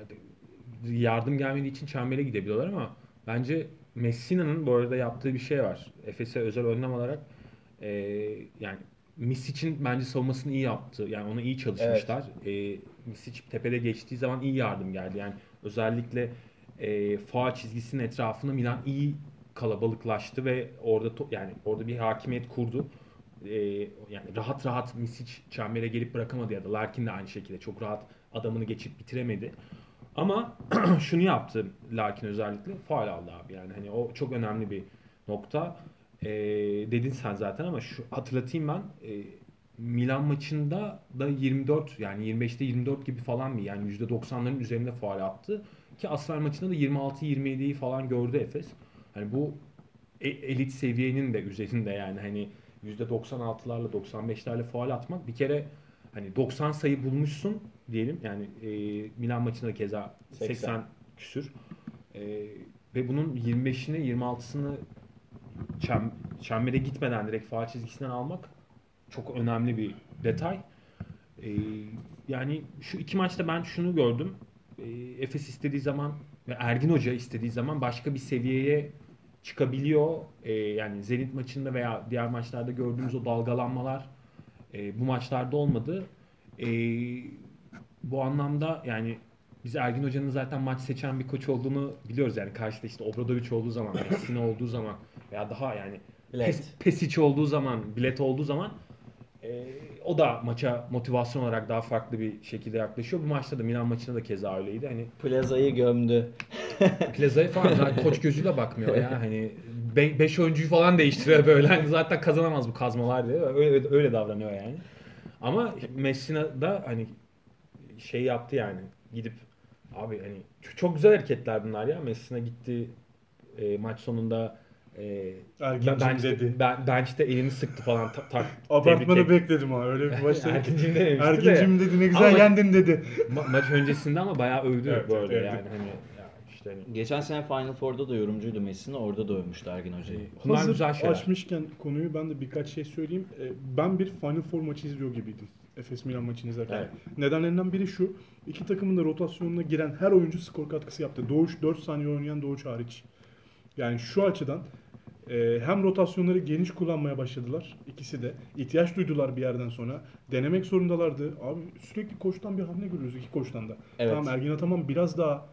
[0.90, 5.92] yardım gelmediği için çembere gidebiliyorlar ama bence Messina'nın bu arada yaptığı bir şey var.
[6.07, 7.19] Efes'e özel önlem alarak
[7.83, 7.90] e,
[8.61, 8.79] yani
[9.17, 11.02] Misic'in bence savunmasını iyi yaptı.
[11.09, 12.25] Yani ona iyi çalışmışlar.
[12.46, 15.19] E, Misic tepede geçtiği zaman iyi yardım geldi.
[15.19, 15.35] Yani
[15.65, 16.31] özellikle
[16.79, 19.15] e, faal çizgisinin etrafına Milan iyi
[19.54, 22.87] kalabalıklaştı ve orada yani orada bir hakimiyet kurdu.
[23.44, 23.54] e,
[24.10, 28.02] yani rahat rahat Misic çembere gelip bırakamadı ya da Larkin de aynı şekilde çok rahat
[28.35, 29.52] adamını geçip bitiremedi.
[30.17, 30.56] Ama
[31.00, 34.85] şunu yaptı Larkin özellikle faul aldı abi yani hani o çok önemli bir
[35.29, 35.77] nokta.
[36.23, 36.29] E,
[36.90, 39.25] dedin sen zaten ama şu hatırlatayım ben e,
[39.79, 45.62] Milan maçında da 24 yani 25'te 24 gibi falan bir yani %90'ların üzerinde faul attı.
[45.98, 48.66] Ki Asfer maçında da 26-27'yi falan gördü Efes.
[49.14, 49.54] Hani bu
[50.20, 52.20] e- elit seviyenin de üzerinde yani.
[52.20, 52.48] Hani
[52.85, 55.27] %96'larla 95'lerle faul atmak.
[55.27, 55.66] Bir kere
[56.14, 57.62] hani 90 sayı bulmuşsun
[57.92, 58.20] diyelim.
[58.22, 58.68] Yani e,
[59.18, 60.85] Milan maçında da keza 80, 80
[61.16, 61.52] küsür.
[62.14, 62.46] E,
[62.94, 64.77] ve bunun 25'ini 26'sını
[65.81, 68.48] çem, çembere gitmeden direkt faul çizgisinden almak
[69.17, 69.94] çok önemli bir
[70.25, 70.60] detay.
[71.42, 71.50] E,
[72.29, 74.37] yani şu iki maçta ben şunu gördüm.
[74.79, 74.90] E,
[75.21, 76.12] Efes istediği zaman
[76.48, 78.90] ve Ergin Hoca istediği zaman başka bir seviyeye
[79.42, 80.19] çıkabiliyor.
[80.42, 84.08] E, yani Zenit maçında veya diğer maçlarda gördüğümüz o dalgalanmalar
[84.75, 86.04] e, bu maçlarda olmadı.
[86.58, 86.67] E,
[88.02, 89.19] bu anlamda yani
[89.65, 92.37] biz Ergin Hoca'nın zaten maç seçen bir koç olduğunu biliyoruz.
[92.37, 94.96] Yani karşıda işte Obradoviç olduğu zaman, Messina olduğu zaman
[95.33, 96.00] veya daha yani
[96.35, 96.46] Bilet.
[96.46, 98.73] Pes, Pesic olduğu zaman, bilet olduğu zaman
[99.45, 99.65] e,
[100.05, 103.23] o da maça motivasyon olarak daha farklı bir şekilde yaklaşıyor.
[103.23, 104.87] Bu maçta da Milan maçında da keza öyleydi.
[104.87, 106.29] Hani Plazayı gömdü.
[107.17, 109.21] Plaza'ya falan zaten koç gözüyle bakmıyor ya.
[109.21, 109.53] Hani
[109.97, 111.67] 5 oyuncuyu falan değiştiriyor böyle.
[111.69, 113.40] Hani zaten kazanamaz bu kazmalar diye.
[113.40, 114.75] Öyle öyle davranıyor yani.
[115.40, 117.07] Ama Messina da hani
[117.99, 118.81] şey yaptı yani.
[119.15, 119.33] Gidip
[119.97, 120.37] abi hani
[120.77, 122.01] çok güzel hareketler bunlar ya.
[122.01, 122.90] Messina gitti
[123.59, 124.59] e, maç sonunda
[124.99, 126.55] e, Ergin'cim bench'te, dedi.
[126.59, 128.13] ben, bench'te elini sıktı falan.
[128.13, 129.85] Ta, ta, Abartmanı tebrik et- bekledim ha.
[129.85, 130.53] Öyle bir başladı.
[130.57, 131.51] Ergin'cim dememişti de.
[131.51, 133.03] Ergin'cim dedi ne güzel Ama- yendin dedi.
[133.35, 135.71] Ma- maç öncesinde ama bayağı övdü Evet, bu arada evet, yani evet.
[135.79, 135.88] hani
[136.55, 138.97] işte hani Geçen sene Final Four'da da yorumcuydu Messi'nin.
[138.97, 140.21] Orada da övmüştü Ergin Hoca'yı.
[140.45, 141.13] bunlar Hazır güzel şeyler.
[141.13, 143.25] açmışken konuyu ben de birkaç şey söyleyeyim.
[143.40, 145.49] Ee, Ben bir Final Four maçı izliyor gibiydim.
[145.77, 146.77] Efes Milan maçını izlerken.
[146.77, 147.19] Evet.
[147.19, 148.13] Nedenlerinden biri şu.
[148.47, 151.29] iki takımın da rotasyonuna giren her oyuncu skor katkısı yaptı.
[151.29, 153.03] Doğuş 4 saniye oynayan Doğuş hariç.
[153.77, 154.61] Yani şu açıdan
[155.31, 158.35] e, hem rotasyonları geniş kullanmaya başladılar ikisi de.
[158.56, 160.04] İhtiyaç duydular bir yerden sonra.
[160.33, 161.35] Denemek zorundalardı.
[161.42, 163.77] Abi sürekli koçtan bir hamle görüyoruz iki koçtan da.
[163.98, 164.14] Evet.
[164.14, 165.46] Tamam Ergin Ataman biraz daha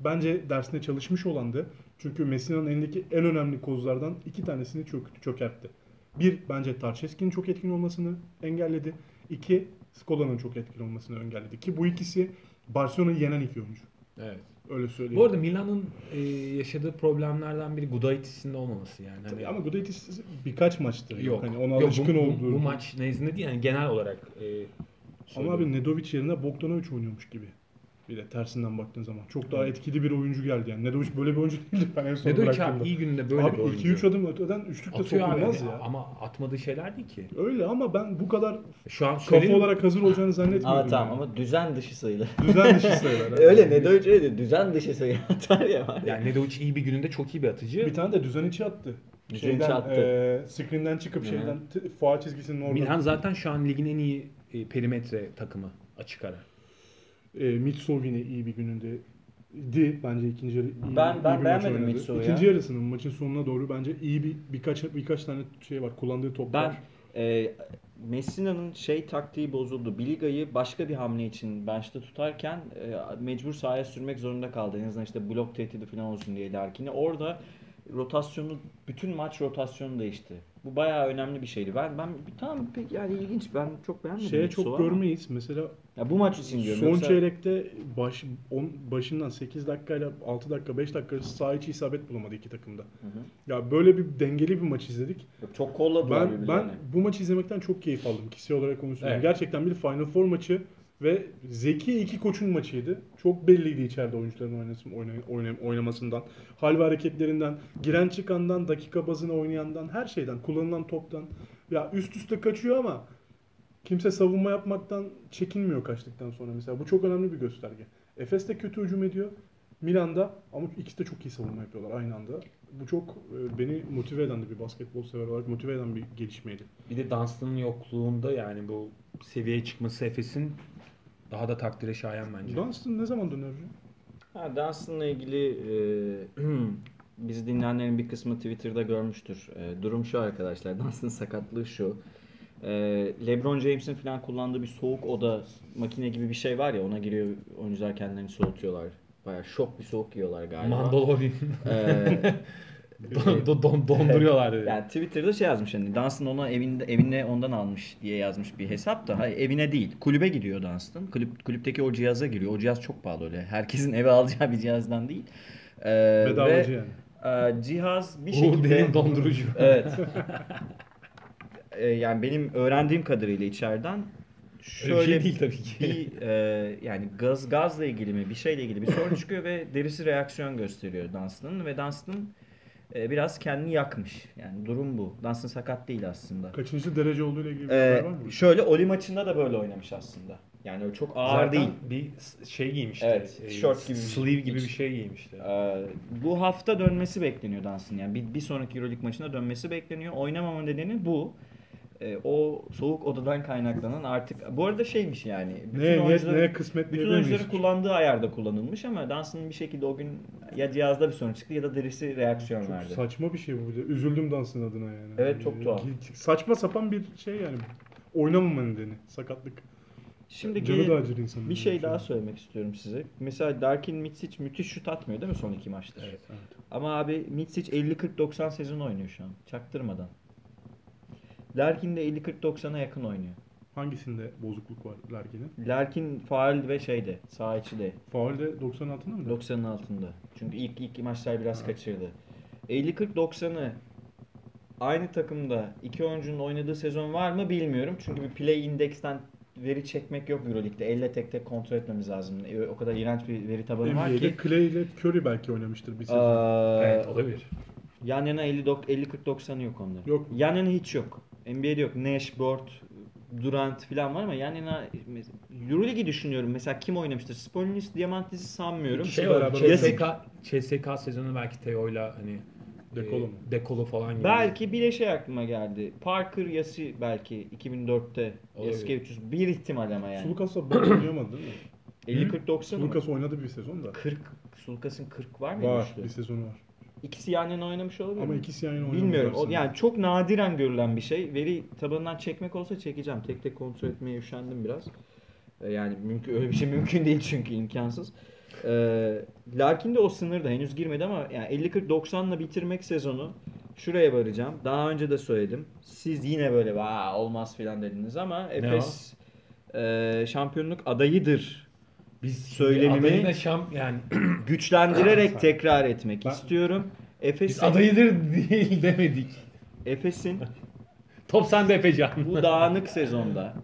[0.00, 1.66] bence dersine çalışmış olandı.
[1.98, 5.70] Çünkü Messina'nın elindeki en önemli kozlardan iki tanesini çök, çökertti.
[6.18, 8.94] Bir, bence Tarçeski'nin çok etkin olmasını engelledi.
[9.30, 11.60] İki, Skola'nın çok etkin olmasını engelledi.
[11.60, 12.30] Ki bu ikisi
[12.68, 13.82] Barcelona'yı yenen iki oyuncu.
[14.20, 14.40] Evet.
[14.70, 15.20] Öyle söyleyeyim.
[15.20, 15.84] Bu arada Milan'ın
[16.14, 16.20] e,
[16.56, 19.16] yaşadığı problemlerden biri Gudaitis'in olmaması yani.
[19.16, 21.18] Hani, Tabii ama Gudaitis birkaç maçtır.
[21.18, 21.42] yok.
[21.42, 22.52] Hani ona Yok, alışkın bu, bu- olduğu.
[22.52, 24.46] Bu, maç nezdinde değil yani genel olarak e,
[25.36, 25.72] Ama abi.
[25.72, 27.46] Nedovic yerine Bogdanovic oynuyormuş gibi.
[28.12, 29.22] Bir de tersinden baktığın zaman.
[29.28, 30.84] Çok daha etkili bir oyuncu geldi yani.
[30.84, 33.62] Nedovic böyle bir oyuncu değildi ben en son Nedovic abi iyi gününde böyle bir Abi
[33.62, 33.88] oyuncu.
[33.88, 35.70] 2-3 adım öteden üçlükle Atıyor abi sokulmaz yani.
[35.70, 35.78] ya.
[35.78, 37.26] ama atmadığı şeyler değil ki.
[37.36, 38.58] Öyle ama ben bu kadar
[38.88, 40.70] Şu an kafa söyleyeyim olarak hazır olacağını zannetmiyordum.
[40.78, 41.22] Ama tamam yani.
[41.22, 42.28] ama düzen dışı sayılır.
[42.46, 43.32] Düzen dışı sayılar.
[43.38, 46.14] öyle ne de öyle öyle düzen dışı sayı atar ya var ya.
[46.14, 47.86] yani Nedovic iyi bir gününde çok iyi bir atıcı.
[47.86, 48.94] Bir tane de düzen içi attı.
[49.30, 49.94] Düzen Şeyden, içi attı.
[50.00, 52.74] eee, screen'den çıkıp şeyden t- faal çizgisinin oradan.
[52.74, 56.36] Milan zaten şu an ligin en iyi e, perimetre takımı açık ara.
[57.38, 58.98] E, Mitsov yine iyi bir gününde
[59.72, 61.80] di bence ikinci yarı iyi, Ben- iyi ben bir maç oynadı.
[61.80, 62.22] Mitsov'u ya.
[62.24, 65.96] İkinci yarısının maçın sonuna doğru bence iyi bir birkaç birkaç tane şey var.
[65.96, 66.78] Kullandığı top Ben var.
[67.16, 67.52] e,
[68.08, 69.98] Messina'nın şey taktiği bozuldu.
[69.98, 74.78] Biliga'yı başka bir hamle için bench'te tutarken e, mecbur sahaya sürmek zorunda kaldı.
[74.78, 76.90] En azından işte blok tehdidi falan olsun diye Larkin'i.
[76.90, 77.40] Orada
[77.92, 78.58] rotasyonu
[78.88, 80.34] bütün maç rotasyonu değişti.
[80.64, 81.72] Bu bayağı önemli bir şeydi.
[81.74, 82.08] Ben ben
[82.38, 83.48] tamam pek yani ilginç.
[83.54, 84.28] Ben çok beğenmedim.
[84.28, 85.30] Şeye çok ama- görmeyiz.
[85.30, 85.62] Mesela
[85.96, 86.80] Ya bu maç için diyorum.
[86.80, 87.66] son Yoksa- çeyrekte
[87.96, 92.48] baş, on, başından 8 dakikayla 6 dakika 5 dakika arası saha içi isabet bulamadı iki
[92.48, 92.82] takımda.
[92.82, 93.50] Hı hı.
[93.52, 95.26] Ya böyle bir dengeli bir maç izledik.
[95.56, 96.48] Çok kolladılar Ben birbirlerini.
[96.48, 98.28] ben bu maçı izlemekten çok keyif aldım.
[98.30, 99.12] Kişisel olarak onu söyleyeyim.
[99.24, 99.32] Evet.
[99.32, 100.62] Gerçekten bir Final Four maçı
[101.02, 103.00] ve zeki iki koçun maçıydı.
[103.22, 106.22] Çok belliydi içeride oyuncuların oynasın, oynay- oynay- oynamasından.
[106.56, 111.24] Hal ve hareketlerinden, giren çıkandan, dakika bazına oynayandan, her şeyden, kullanılan toptan.
[111.70, 113.04] Ya üst üste kaçıyor ama
[113.84, 116.78] kimse savunma yapmaktan çekinmiyor kaçtıktan sonra mesela.
[116.78, 117.86] Bu çok önemli bir gösterge.
[118.16, 119.30] Efes de kötü hücum ediyor.
[119.80, 122.32] Milan'da ama ikisi de çok iyi savunma yapıyorlar aynı anda.
[122.80, 126.64] Bu çok e, beni motive eden de bir basketbol sever olarak motive eden bir gelişmeydi.
[126.90, 128.88] Bir de Dunstan'ın yokluğunda yani bu
[129.22, 130.52] seviyeye çıkması Efes'in
[131.30, 132.56] daha da takdire şayan bence.
[132.56, 133.48] Dunstan ne zaman döner?
[133.48, 133.68] hocam?
[134.32, 136.42] Ha, Dunstan'la ilgili e,
[137.18, 139.50] bizi dinleyenlerin bir kısmı Twitter'da görmüştür.
[139.56, 140.78] E, durum şu arkadaşlar.
[140.78, 141.96] Dunstan'ın sakatlığı şu.
[142.62, 142.68] E,
[143.26, 145.40] LeBron James'in falan kullandığı bir soğuk oda
[145.76, 147.26] makine gibi bir şey var ya ona giriyor
[147.58, 148.86] oyuncular kendilerini soğutuyorlar.
[149.26, 150.76] Bayağı şok bir soğuk yiyorlar galiba.
[150.76, 151.32] Mandalorian.
[151.70, 152.34] E,
[153.14, 154.68] Don- don- don- donduruyorlar dedi.
[154.68, 159.08] Yani Twitter'da şey yazmış hani Dunstan onu evinde evine ondan almış diye yazmış bir hesap
[159.08, 161.06] da hayır, evine değil kulübe gidiyor Dunstan.
[161.06, 162.52] Kulüp, kulüpteki o cihaza giriyor.
[162.52, 163.42] O cihaz çok pahalı öyle.
[163.42, 165.24] Herkesin eve alacağı bir cihazdan değil.
[165.84, 166.84] Ee, Bedavacı ve,
[167.24, 167.58] yani.
[167.58, 169.44] e, cihaz bir şekilde Derin dondurucu.
[169.58, 169.86] Evet.
[171.76, 174.04] Ee, yani benim öğrendiğim kadarıyla içeriden Öyle
[174.60, 175.80] bir şöyle şey değil tabii ki.
[175.80, 180.04] bir e, yani gaz gazla ilgili mi bir şeyle ilgili bir sorun çıkıyor ve derisi
[180.04, 182.14] reaksiyon gösteriyor Dunstan'ın ve Dunstan
[182.94, 184.24] e, biraz kendini yakmış.
[184.40, 185.16] Yani durum bu.
[185.22, 186.52] Dunstan sakat değil aslında.
[186.52, 188.32] Kaçıncı derece olduğuyla ilgili bir Ee, haber var mı?
[188.32, 190.38] şöyle Oli maçında da böyle oynamış aslında.
[190.64, 191.70] Yani öyle çok ağır Zaten değil.
[191.90, 192.10] bir
[192.46, 193.06] şey giymişti.
[193.08, 194.06] Evet, tişört gibi şey.
[194.06, 195.36] Sleeve gibi bir şey giymişti.
[195.48, 195.82] Ee,
[196.24, 197.96] bu hafta dönmesi bekleniyor Dunstan.
[197.96, 200.12] Yani bir, bir sonraki Euroleague maçına dönmesi bekleniyor.
[200.12, 201.32] Oynamama nedeni bu.
[202.02, 206.52] Ee, o soğuk odadan kaynaklanan artık bu arada şeymiş yani bütün Neye niyet oyuncuların- neye
[206.52, 207.48] kısmet bütün miyiz?
[207.50, 210.18] kullandığı ayarda kullanılmış ama Dunstan'ın bir şekilde o gün
[210.56, 212.92] ya cihazda bir sorun çıktı ya da derisi reaksiyon Çok verdi.
[212.94, 213.70] saçma bir şey bu.
[213.92, 215.12] Üzüldüm Dans'ın adına yani.
[215.18, 215.82] Evet, çok Yani tuhaf.
[216.14, 217.56] Saçma sapan bir şey yani.
[218.14, 218.92] Oynamama nedeni.
[219.08, 219.62] Sakatlık.
[220.28, 221.50] Şimdi Canı da acır insanın.
[221.50, 223.02] bir şey daha söylemek istiyorum size.
[223.20, 226.00] Mesela Darkin Mitsic müthiş şut atmıyor değil mi son iki maçta?
[226.08, 226.20] Evet.
[226.70, 229.30] Ama abi Mitsic 50-40-90 sezon oynuyor şu an.
[229.46, 230.08] Çaktırmadan.
[231.56, 233.32] Larkin de 50-40-90'a yakın oynuyor.
[233.74, 235.68] Hangisinde bozukluk var Larkin'in?
[235.68, 239.28] Larkin faal ve şeyde sağ içi de Faulde 96'ında mı?
[239.28, 240.06] 90'ın altında.
[240.38, 242.10] Çünkü ilk ilk maçlar biraz kaçırdı.
[242.68, 243.72] 50-40-90'ı
[244.80, 247.96] aynı takımda iki oyuncunun oynadığı sezon var mı bilmiyorum.
[247.98, 249.20] Çünkü bir play index'ten
[249.56, 250.86] veri çekmek yok Euroleague'de.
[250.92, 252.38] Elle tek tek kontrol etmemiz lazım.
[252.46, 254.36] E, O kadar iğrenç bir veri tabanı var ki.
[254.42, 256.20] Clay ile Curry belki oynamıştır bir sezon.
[256.20, 257.46] Aa, Evet olabilir.
[258.04, 260.06] yan yana 50-40-90'ı yok onların.
[260.06, 260.38] Yok mu?
[260.38, 261.20] Yan yana hiç yok.
[261.46, 261.96] NBA'de yok.
[261.96, 262.68] Nash, Board,
[263.42, 264.88] Durant falan var ama yan yana
[265.70, 266.50] Euroleague'i düşünüyorum.
[266.50, 267.34] Mesela kim oynamıştır?
[267.34, 269.04] Spolinis, Diamantis'i sanmıyorum.
[269.04, 269.76] Şey beraber var.
[269.76, 270.02] CSK,
[270.42, 272.38] CSK sezonu belki Teo'yla hani
[272.94, 273.32] Dekolo e, mu?
[273.50, 274.24] Dekolo falan gibi.
[274.24, 275.92] Belki bir de şey aklıma geldi.
[276.00, 278.72] Parker Yasi belki 2004'te Olabilir.
[278.72, 280.22] Yasuke 300 bir ihtimal ama yani.
[280.22, 281.48] Sulukas'la boş oynayamadı değil
[282.28, 282.28] mi?
[282.46, 282.62] 50-40-90 mı?
[282.62, 283.92] Sulukas oynadı bir sezon da.
[283.92, 284.18] 40
[284.56, 285.64] Sulukas'ın 40 var mı?
[285.64, 285.94] Var.
[286.04, 286.56] Bir sezonu var.
[287.02, 288.38] İkisi yan yana oynamış olabilir Ama mi?
[288.38, 289.32] ikisi yan yana oynamadılar Bilmiyorum.
[289.36, 291.34] O, yani çok nadiren görülen bir şey.
[291.34, 293.20] Veri tabanından çekmek olsa çekeceğim.
[293.26, 294.84] Tek tek kontrol etmeye üşendim biraz.
[295.60, 298.12] Ee, Yani mümkün öyle bir şey mümkün değil çünkü imkansız.
[298.64, 299.24] Ee,
[299.54, 303.32] Larkin de o sınırda henüz girmedi ama yani 50-40-90'la bitirmek sezonu
[303.76, 304.54] şuraya varacağım.
[304.64, 305.66] Daha önce de söyledim.
[305.82, 309.14] Siz yine böyle Vaa, olmaz filan dediniz ama Efes
[309.74, 311.61] e, şampiyonluk adayıdır
[312.22, 313.98] Biz Söylemimi- adayına şam yani
[314.46, 316.86] güçlendirerek tekrar etmek Ben- istiyorum.
[317.22, 319.30] biz Efes'in adayıdır değil demedik.
[319.86, 320.40] Efes'in
[321.28, 322.10] Top sende Efecan.
[322.26, 323.54] bu dağınık sezonda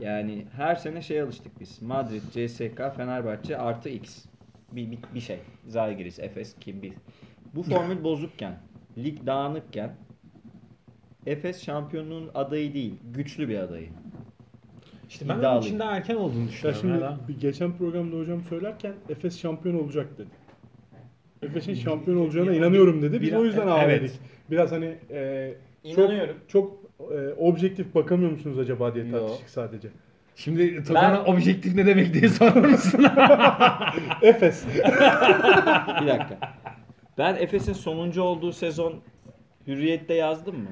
[0.00, 1.82] yani her sene şey alıştık biz.
[1.82, 4.24] Madrid, CSK, Fenerbahçe artı X.
[4.72, 5.38] Bir, bir, bir şey.
[5.66, 6.92] Zalgiris, Efes kim bir.
[7.54, 8.54] Bu formül bozukken,
[8.98, 9.90] lig dağınıkken
[11.26, 13.88] Efes şampiyonluğun adayı değil, güçlü bir adayı.
[15.14, 15.64] İşte ben onun İddialıyım.
[15.66, 16.80] için daha erken olduğunu Ya düşünüyorum.
[16.80, 20.28] şimdi bir geçen programda hocam söylerken Efes şampiyon olacak dedi.
[21.42, 23.20] Efes'in şampiyon olacağına inanıyorum dedi.
[23.20, 24.00] Biz Biraz- o yüzden evet.
[24.02, 24.10] ağladık.
[24.50, 25.54] Biraz hani e,
[25.84, 26.36] İnanıyorum.
[26.48, 29.12] çok çok e, objektif bakamıyor musunuz acaba diye Yo.
[29.18, 29.88] tartıştık sadece.
[30.36, 33.04] Şimdi Tokan'a objektif ne demek diye sorar mısın?
[34.22, 34.66] Efes.
[36.02, 36.38] Bir dakika.
[37.18, 38.94] Ben Efes'in sonuncu olduğu sezon
[39.66, 40.70] Hürriyet'te yazdım mı?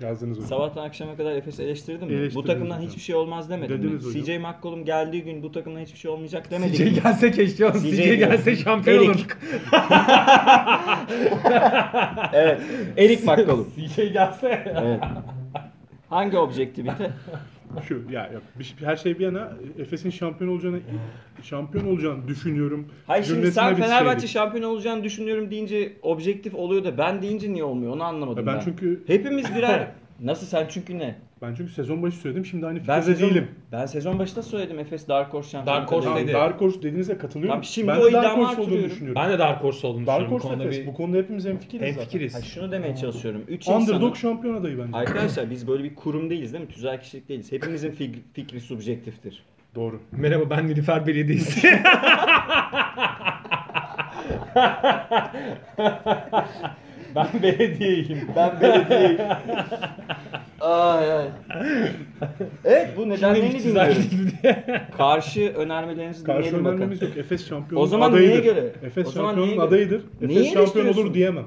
[0.00, 0.48] Yazdınız hocam.
[0.48, 2.34] Sabahtan akşama kadar Efes'i eleştirdim mi?
[2.34, 2.88] Bu takımdan hocam.
[2.88, 4.10] hiçbir şey olmaz demedim Dediniz mi?
[4.20, 4.24] hocam.
[4.24, 6.94] CJ McCollum geldiği gün bu takımdan hiçbir şey olmayacak demedik CJ mi?
[7.02, 7.80] gelse keşke olsun.
[7.90, 9.08] CJ CJ gelse şampiyon Erik.
[9.10, 9.38] olurduk.
[12.32, 12.60] evet.
[12.96, 13.68] Eric McCollum.
[13.76, 14.64] CJ gelse.
[14.82, 15.00] Evet.
[16.10, 17.10] Hangi objektivite?
[17.82, 20.80] Şu ya yok bir şey- her şey bir yana Efes'in şampiyon olacağını
[21.42, 22.88] şampiyon olacağını düşünüyorum.
[23.06, 27.52] Hayır şimdi Cümlesine sen biz Fenerbahçe şampiyon olacağını düşünüyorum deyince objektif oluyor da ben deyince
[27.52, 28.54] niye olmuyor onu anlamadım Ya ben.
[28.58, 29.88] ben çünkü Hepimiz birer...
[30.20, 31.16] Nasıl sen çünkü ne?
[31.46, 33.48] Ben çünkü sezon başı söyledim şimdi aynı Ben fikirde sezon, değilim.
[33.72, 35.76] ben sezon başında söyledim Efes Dark Horse şampiyon.
[35.76, 36.32] Dark Horse dedi.
[36.32, 37.50] Dark Horse dediğinize katılıyorum.
[37.50, 39.22] Tamam, şimdi ben o de Dark Horse olduğunu düşünüyorum.
[39.22, 40.30] Ben de Dark Horse olduğunu Dark düşünüyorum.
[40.30, 40.80] Bu Horse konuda Efes.
[40.80, 41.94] bir Bu konuda hepimiz hemfikiriz zaten.
[42.00, 42.34] hemfikiriz.
[42.34, 43.42] Ha, şunu demeye çalışıyorum.
[43.48, 44.12] Üç Underdog insanın...
[44.14, 44.96] şampiyon adayı bence.
[44.96, 46.70] Arkadaşlar biz böyle bir kurum değiliz değil mi?
[46.70, 47.52] Tüzel kişilik değiliz.
[47.52, 49.42] Hepimizin fikri, fikri subjektiftir.
[49.74, 50.00] Doğru.
[50.12, 51.68] Merhaba ben Nilüfer Belediyesi.
[57.14, 58.28] ben belediyeyim.
[58.36, 59.18] Ben belediyeyim.
[60.66, 61.28] ay ay.
[62.64, 63.62] Evet bu nedenlerini
[64.42, 64.64] diye.
[64.96, 66.76] Karşı önermelerinizi Karşı dinleyelim bakalım.
[66.78, 67.16] önermemiz yok.
[67.16, 68.32] Efes şampiyonun O zaman adayıdır.
[68.32, 68.72] neye göre?
[68.82, 69.66] Efes O zaman şampiyonun neye göre?
[69.66, 70.02] adayıdır.
[70.20, 71.46] Neyi Efes şampiyon olur diyemem.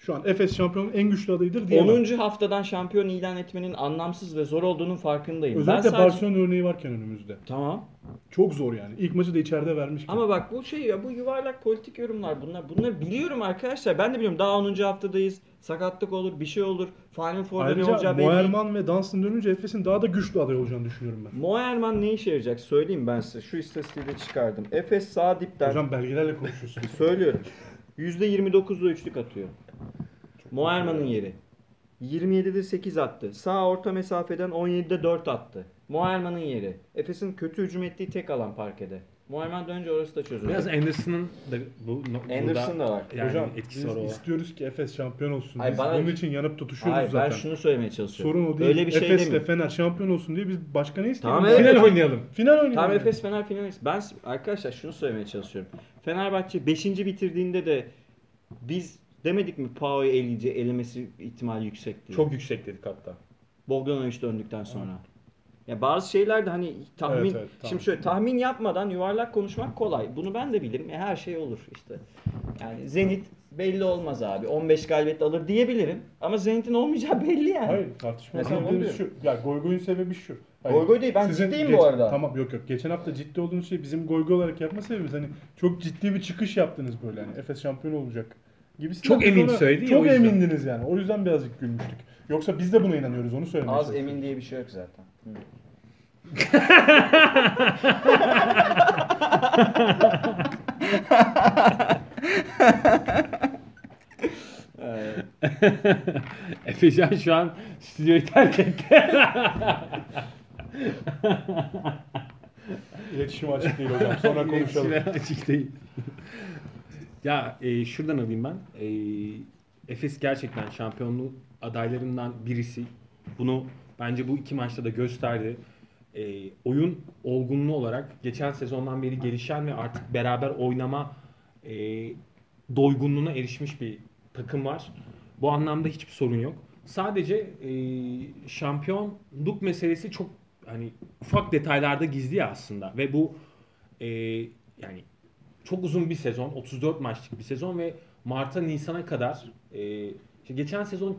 [0.00, 1.94] Şu an Efes şampiyonun en güçlü adayıdır diyemem.
[1.94, 2.04] 10.
[2.04, 5.54] haftadan şampiyon ilan etmenin anlamsız ve zor olduğunun farkındayım.
[5.56, 6.04] ben Özellikle sadece...
[6.04, 7.36] Barcelona örneği varken önümüzde.
[7.46, 7.84] Tamam.
[8.30, 8.94] Çok zor yani.
[8.98, 10.04] İlk maçı da içeride vermiş.
[10.08, 12.68] Ama bak bu şey ya bu yuvarlak politik yorumlar bunlar.
[12.68, 13.98] Bunları biliyorum arkadaşlar.
[13.98, 14.38] Ben de biliyorum.
[14.38, 14.74] Daha 10.
[14.74, 15.40] haftadayız.
[15.60, 16.88] Sakatlık olur, bir şey olur.
[17.12, 18.30] Final Four'da ne Ayrıca olacağı belli değil.
[18.30, 21.40] Moerman ve Dunstan dönünce Efes'in daha da güçlü aday olacağını düşünüyorum ben.
[21.40, 22.60] Moerman ne işe yarayacak?
[22.60, 23.40] Söyleyeyim ben size.
[23.40, 24.64] Şu istatistiği de çıkardım.
[24.72, 26.82] Efes sağ dipten Hocam belgelerle konuşuyorsun.
[26.98, 27.40] söylüyorum.
[27.98, 29.48] %29'da üçlük atıyor.
[30.50, 31.32] Moerman'ın yeri.
[32.02, 33.32] 27'de 8 attı.
[33.34, 35.64] Sağ orta mesafeden 17'de 4 attı.
[35.88, 36.76] Moerman'ın yeri.
[36.94, 39.00] Efes'in kötü hücum ettiği tek alan parkede.
[39.28, 40.48] Moerman dönünce orası da çözüldü.
[40.48, 43.02] Biraz Anderson'ın da bu no- Anderson da var.
[43.16, 44.04] yani Hocam etkisi var o.
[44.04, 45.60] istiyoruz ki Efes şampiyon olsun.
[45.60, 47.30] Ay Biz bana- bunun için yanıp tutuşuyoruz Hayır zaten.
[47.30, 48.32] ben şunu söylemeye çalışıyorum.
[48.40, 48.70] Sorun o değil.
[48.70, 49.46] Öyle bir şey Efes ve demiyorum.
[49.46, 51.38] Fener şampiyon olsun diye biz başka ne istiyoruz?
[51.38, 51.70] Tamam, evet.
[51.72, 52.20] Final oynayalım.
[52.32, 52.74] Final oynayalım.
[52.74, 53.00] Tamam yani.
[53.00, 53.84] Efes Fener finalist.
[53.84, 55.70] Ben arkadaşlar şunu söylemeye çalışıyorum.
[56.02, 56.84] Fenerbahçe 5.
[57.06, 57.86] bitirdiğinde de
[58.62, 62.16] biz demedik mi Pao'yu eleyece, elemesi ihtimali yüksek diye.
[62.16, 63.14] Çok yüksek dedik hatta.
[63.68, 64.98] Bogdanovic döndükten sonra.
[65.66, 67.68] Ya bazı şeyler de hani tahmin Evet, evet, tamam.
[67.68, 70.08] şimdi şöyle tahmin yapmadan yuvarlak konuşmak kolay.
[70.16, 70.88] Bunu ben de bilirim.
[70.88, 71.94] Ya her şey olur işte.
[72.60, 74.46] Yani Zenit belli olmaz abi.
[74.46, 76.02] 15 galibiyet alır diyebilirim.
[76.20, 77.66] Ama Zenit'in olmayacağı belli yani.
[77.66, 79.10] Hayır tartışma sebebimiz şu.
[79.22, 80.36] Ya goy goyun sebebi şu.
[80.62, 82.10] Hayır, Goy goy değil, ben ciddiyim bu arada.
[82.10, 82.68] Tamam yok yok.
[82.68, 85.12] Geçen hafta ciddi olduğunuz şey bizim goy goy olarak yapma sebebimiz.
[85.12, 87.20] Hani çok ciddi bir çıkış yaptınız böyle.
[87.20, 88.36] Hani Efes şampiyon olacak
[88.80, 89.08] gibisinden.
[89.08, 90.24] Çok emin söyledi ya, Çok o yüzden.
[90.24, 90.84] emindiniz yani.
[90.84, 91.98] O yüzden birazcık gülmüştük.
[92.28, 95.04] Yoksa biz de buna inanıyoruz onu söylemeye Az emin diye bir şey yok zaten.
[95.24, 95.30] Hı.
[106.66, 109.02] Efecan şu an stüdyoyu terk etti.
[113.14, 114.12] İletişim açık değil hocam.
[114.22, 114.92] Sonra konuşalım.
[114.92, 115.70] İletişime Açık değil.
[117.24, 118.56] Ya e, şuradan alayım ben.
[118.80, 118.86] E,
[119.88, 122.84] Efes gerçekten şampiyonluk adaylarından birisi.
[123.38, 123.66] Bunu
[123.98, 125.56] bence bu iki maçta da gösterdi.
[126.14, 131.16] E, oyun olgunluğu olarak geçen sezondan beri gelişen ve artık beraber oynama
[131.64, 131.74] e,
[132.76, 133.98] doygunluğuna erişmiş bir
[134.34, 134.92] takım var.
[135.40, 136.54] Bu anlamda hiçbir sorun yok.
[136.84, 137.70] Sadece e,
[138.48, 140.30] şampiyonluk meselesi çok
[140.66, 143.34] hani ufak detaylarda gizli aslında ve bu
[144.00, 144.06] e,
[144.78, 145.04] yani
[145.70, 147.94] çok uzun bir sezon, 34 maçlık bir sezon ve
[148.24, 150.06] Mart'a Nisan'a kadar e,
[150.42, 151.18] işte geçen sezon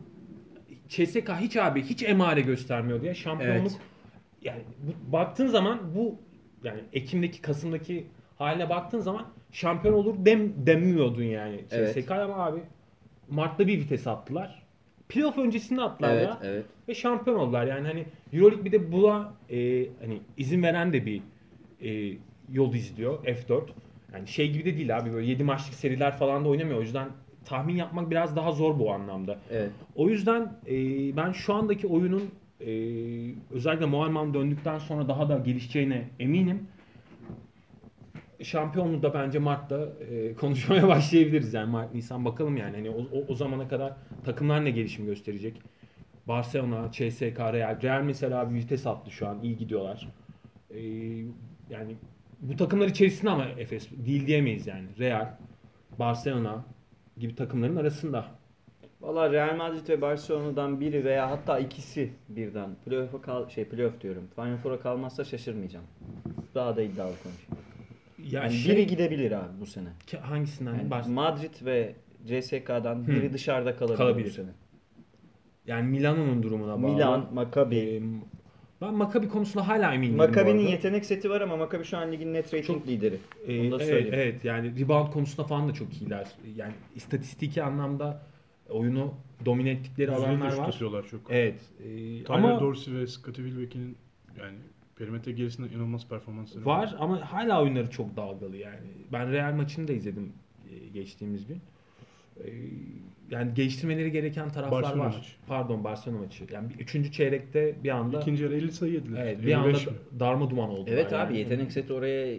[0.88, 3.72] CSK hiç abi hiç emare göstermiyordu ya şampiyonluk.
[3.72, 3.80] Evet.
[4.42, 6.18] Yani bu, baktığın zaman bu
[6.64, 8.06] yani Ekim'deki Kasım'daki
[8.38, 11.64] haline baktığın zaman şampiyon olur dem demiyordun yani.
[11.70, 11.96] Evet.
[11.96, 12.60] CSK ama abi
[13.30, 14.62] Mart'ta bir vites attılar.
[15.08, 16.64] Playoff öncesinde attılar evet, ya evet.
[16.88, 17.66] ve şampiyon oldular.
[17.66, 21.22] Yani hani EuroLeague bir de buna e, hani izin veren de bir
[21.82, 22.18] e,
[22.52, 23.62] yol izliyor F4.
[24.14, 26.78] Yani şey gibi de değil abi böyle 7 maçlık seriler falan da oynamıyor.
[26.78, 27.08] O yüzden
[27.44, 29.38] tahmin yapmak biraz daha zor bu anlamda.
[29.50, 29.70] Evet.
[29.94, 30.76] O yüzden e,
[31.16, 32.70] ben şu andaki oyunun e,
[33.50, 36.68] özellikle Moerman döndükten sonra daha da gelişeceğine eminim.
[38.42, 43.24] Şampiyonluğu da bence Mart'ta e, konuşmaya başlayabiliriz yani Mart Nisan bakalım yani hani o, o,
[43.28, 43.92] o zamana kadar
[44.24, 45.62] takımlar ne gelişim gösterecek.
[46.28, 47.82] Barcelona, CSK, Real.
[47.82, 50.08] Real mesela bir vites attı şu an iyi gidiyorlar.
[50.70, 50.80] E,
[51.70, 51.96] yani
[52.42, 54.86] bu takımlar içerisinde ama Efes değil diyemeyiz yani.
[54.98, 55.28] Real,
[55.98, 56.64] Barcelona
[57.18, 58.24] gibi takımların arasında.
[59.00, 64.24] Valla Real Madrid ve Barcelona'dan biri veya hatta ikisi birden playoff'a kal şey playoff diyorum.
[64.34, 65.84] Final Four'a kalmazsa şaşırmayacağım.
[66.54, 67.62] Daha da iddialı konuşayım.
[68.18, 69.88] Ya Yani şey- biri gidebilir abi bu sene.
[70.20, 70.74] Hangisinden?
[70.74, 71.94] Yani Bar- Madrid ve
[72.26, 74.26] CSK'dan biri dışarıda kalabilir, Kalabilir.
[74.26, 74.50] bu sene.
[75.66, 76.92] Yani Milano'nun durumuna bağlı.
[76.92, 78.02] Milan, Maccabi.
[78.82, 82.34] Ben Maccabi konusunda hala emin değilim Maccabi'nin yetenek seti var ama Maccabi şu an ligin
[82.34, 83.18] net rating Çok- lideri.
[83.44, 84.14] Onu da evet, söyleyeyim.
[84.14, 86.28] evet yani rebound konusunda falan da çok iyiler.
[86.56, 88.22] Yani istatistiki anlamda
[88.68, 89.14] oyunu
[89.44, 90.68] domine ettikleri Düzgün alanlar var.
[90.68, 91.20] atıyorlar çok.
[91.30, 91.60] Evet.
[91.80, 91.84] e,
[92.24, 93.96] Tyler ama Dorsey ve Scottie Wilbeck'in
[94.38, 94.56] yani
[94.96, 98.86] perimetre gerisinde inanılmaz performansları var ama hala oyunları çok dalgalı yani.
[99.12, 100.32] Ben Real maçını da izledim
[100.70, 101.60] e, geçtiğimiz gün.
[102.44, 102.50] E,
[103.30, 105.14] yani geliştirmeleri gereken taraflar Barcelona var.
[105.16, 105.30] maçı.
[105.46, 106.44] Pardon Barcelona maçı.
[106.52, 109.22] Yani bir, üçüncü çeyrekte bir anda İkinci yarı 50 sayı yediler.
[109.26, 109.92] evet, bir anda 55 mi?
[110.20, 110.90] darma duman oldu.
[110.92, 112.38] Evet abi yetenek seti oraya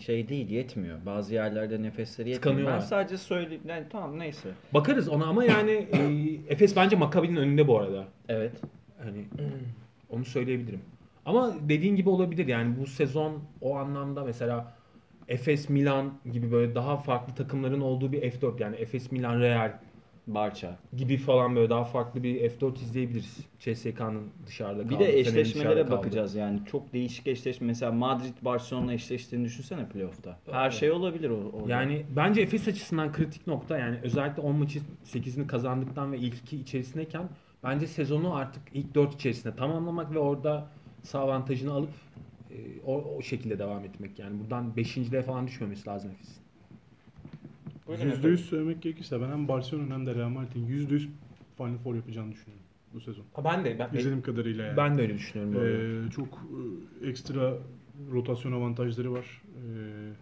[0.00, 0.98] şey değil yetmiyor.
[1.06, 2.72] Bazı yerlerde nefesleri yetmiyor.
[2.72, 3.62] Ben sadece söyleyeyim.
[3.68, 4.48] Yani tamam neyse.
[4.74, 5.98] Bakarız ona ama yani e,
[6.52, 8.04] Efes bence Maccabi'nin önünde bu arada.
[8.28, 8.52] Evet.
[9.04, 9.24] Hani
[10.10, 10.80] onu söyleyebilirim.
[11.26, 14.74] Ama dediğin gibi olabilir yani bu sezon o anlamda mesela
[15.28, 19.72] Efes Milan gibi böyle daha farklı takımların olduğu bir F4 yani Efes Milan Real
[20.26, 20.76] Barça.
[20.96, 23.36] gibi falan böyle daha farklı bir F4 izleyebiliriz.
[23.58, 26.60] CSK'nın dışarıda Bir kaldığı, de eşleşmelere bakacağız yani.
[26.66, 27.66] Çok değişik eşleşme.
[27.66, 30.38] Mesela Madrid Barcelona eşleştiğini düşünsene playoff'ta.
[30.50, 30.72] Her Evet.
[30.72, 31.70] şey olabilir o- orada.
[31.70, 36.56] Yani bence Efes açısından kritik nokta yani özellikle 10 maçı 8'ini kazandıktan ve ilk iki
[36.56, 37.22] içerisindeyken
[37.64, 40.66] bence sezonu artık ilk 4 içerisinde tamamlamak ve orada
[41.02, 41.90] sağ avantajını alıp
[42.84, 44.40] o, o şekilde devam etmek yani.
[44.40, 46.42] Buradan 5.liğe falan düşmemesi lazım Efes'in.
[47.88, 51.08] %100 söylemek gerekirse ben hem Barcelona hem de Real Madrid'in %100
[51.56, 53.24] Final Four yapacağını düşünüyorum bu sezon.
[53.34, 54.76] Ha, ben de ben, İzlediğim kadarıyla yani.
[54.76, 56.06] ben de öyle düşünüyorum.
[56.06, 56.28] Ee, çok
[57.02, 57.54] e, ekstra
[58.12, 59.42] rotasyon avantajları var.
[59.56, 60.12] Ee,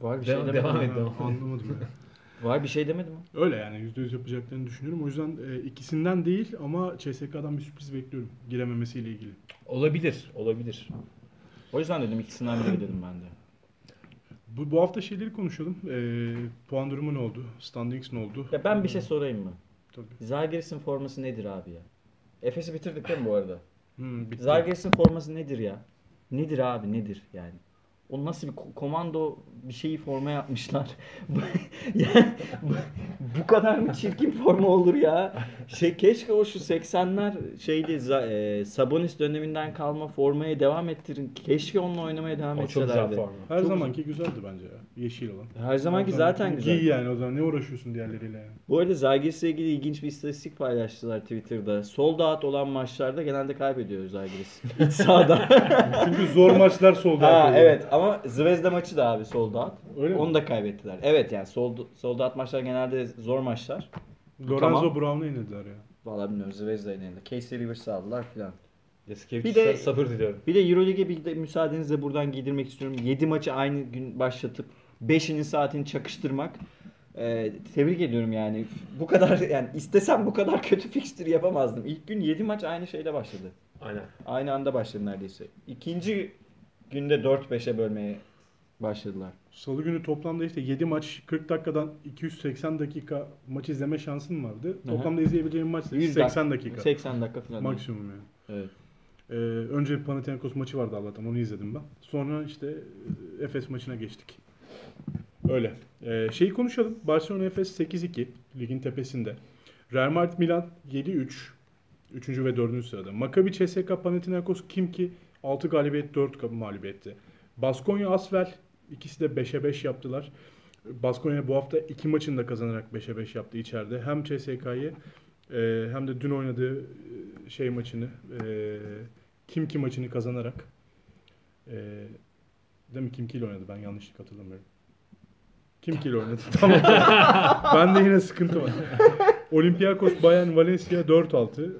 [0.00, 1.14] var bir Devam- şey devam ha, et, devam.
[1.22, 1.66] Anlamadım.
[1.68, 1.78] yani.
[2.42, 3.18] Var bir şey demedim mi?
[3.34, 5.02] Öyle yani %100 yapacaklarını düşünüyorum.
[5.02, 9.30] O yüzden e, ikisinden değil ama CSK'dan bir sürpriz bekliyorum girememesiyle ilgili.
[9.66, 10.88] Olabilir, olabilir.
[11.72, 13.24] O yüzden dedim ikisinden biri dedim ben de.
[14.48, 15.76] Bu, bu hafta şeyleri konuşalım.
[15.90, 16.34] Ee,
[16.68, 17.44] puan durumu ne oldu?
[17.58, 18.46] Standings ne oldu?
[18.52, 19.52] Ya ben bir şey sorayım mı?
[19.92, 20.06] Tabii.
[20.20, 21.80] Zalgiris'in forması nedir abi ya?
[22.42, 23.58] Efes'i bitirdik değil mi bu arada?
[23.96, 24.42] Hmm, bitti.
[24.42, 25.84] Zalgiris'in forması nedir ya?
[26.30, 27.54] Nedir abi nedir yani?
[28.10, 30.86] O nasıl bir ko- komando bir şeyi forma yapmışlar.
[31.94, 32.26] yani
[32.62, 32.72] bu,
[33.40, 35.32] bu kadar mı çirkin forma olur ya?
[35.68, 41.32] Şey keşke o şu 80'ler şeydi e, Sabonis döneminden kalma formaya devam ettirin.
[41.34, 43.16] Keşke onunla oynamaya devam O çok güzel etselerdi.
[43.16, 43.32] forma.
[43.48, 44.70] Her Çok zamanki güzeldi bence ya.
[45.04, 45.46] Yeşil olan.
[45.70, 46.78] Her zamanki zaten güzel.
[46.78, 48.50] Giy yani o zaman ne uğraşıyorsun diğerleriyle yani.
[48.68, 51.82] Bu arada Zalgiris'le ilgili ilginç bir istatistik paylaştılar Twitter'da.
[51.84, 54.62] Sold out olan maçlarda genelde kaybediyor Zalgiris.
[54.80, 55.48] İç sahada.
[56.04, 57.22] Çünkü zor maçlar soldu.
[57.22, 59.72] ha evet ama Zvezda maçı da abi sold out.
[59.98, 60.20] Öyle mi?
[60.20, 60.98] Onu da kaybettiler.
[61.02, 63.90] Evet yani sold, sold out maçlar genelde zor maçlar.
[64.40, 64.94] Lorenzo Tamam.
[64.94, 65.74] Brown'u yenildiler ya.
[66.04, 67.20] Vallahi bilmiyorum Zvezda'yı yenildi.
[67.30, 68.52] Casey Rivers'ı aldılar filan.
[69.06, 70.38] Yaskevicius'a Bir de- sabır diliyorum.
[70.46, 72.96] Bir de Euroleague'e bir de müsaadenizle buradan giydirmek istiyorum.
[73.04, 74.66] 7 maçı aynı gün başlatıp
[75.06, 76.50] 5'inin saatini çakıştırmak.
[77.18, 78.64] Ee, tebrik ediyorum yani.
[79.00, 81.86] Bu kadar yani istesem bu kadar kötü fixture yapamazdım.
[81.86, 83.50] İlk gün 7 maç aynı şeyle başladı.
[83.80, 84.02] Aynen.
[84.26, 85.46] Aynı anda başladı neredeyse.
[85.66, 86.32] İkinci
[86.90, 88.18] günde 4-5'e bölmeye
[88.80, 89.32] başladılar.
[89.52, 94.68] Salı günü toplamda işte 7 maç 40 dakikadan 280 dakika maç izleme şansım vardı.
[94.68, 94.96] Hı hı.
[94.96, 96.80] Toplamda izleyebileceğim maç 100 80 dakika.
[96.80, 97.62] 80 dakika falan.
[97.62, 98.22] Maksimum yani.
[98.48, 98.70] Evet.
[99.30, 99.34] Ee,
[99.74, 101.82] önce Panathinaikos maçı vardı Allah'tan onu izledim ben.
[102.00, 102.66] Sonra işte
[103.40, 104.38] e, Efes maçına geçtik.
[105.48, 105.74] Öyle.
[106.02, 106.98] Ee, şeyi konuşalım.
[107.04, 108.26] Barcelona Efes 8-2
[108.60, 109.36] ligin tepesinde.
[109.92, 111.30] Real Madrid Milan 7-3.
[112.14, 112.28] 3.
[112.28, 112.86] ve 4.
[112.86, 113.12] sırada.
[113.12, 115.10] Maccabi CSKA Panathinaikos Kimki
[115.42, 117.16] 6 galibiyet 4 mağlubiyetti.
[117.56, 118.54] Baskonya Asvel
[118.90, 120.32] ikisi de 5'e 5 yaptılar.
[120.84, 124.02] Baskonya bu hafta iki maçını da kazanarak 5'e 5 yaptı içeride.
[124.02, 124.92] Hem CSK'yı
[125.52, 128.08] e, hem de dün oynadığı e, şey maçını
[128.44, 128.76] e,
[129.48, 130.54] Kimki maçını kazanarak
[131.66, 131.76] e,
[132.94, 134.64] değil mi Kimki ile oynadı ben yanlışlık hatırlamıyorum.
[135.82, 136.80] Kimki ile oynadı tamam.
[137.74, 138.70] ben de yine sıkıntı var.
[139.52, 141.70] Olympiakos Bayern Valencia 4-6.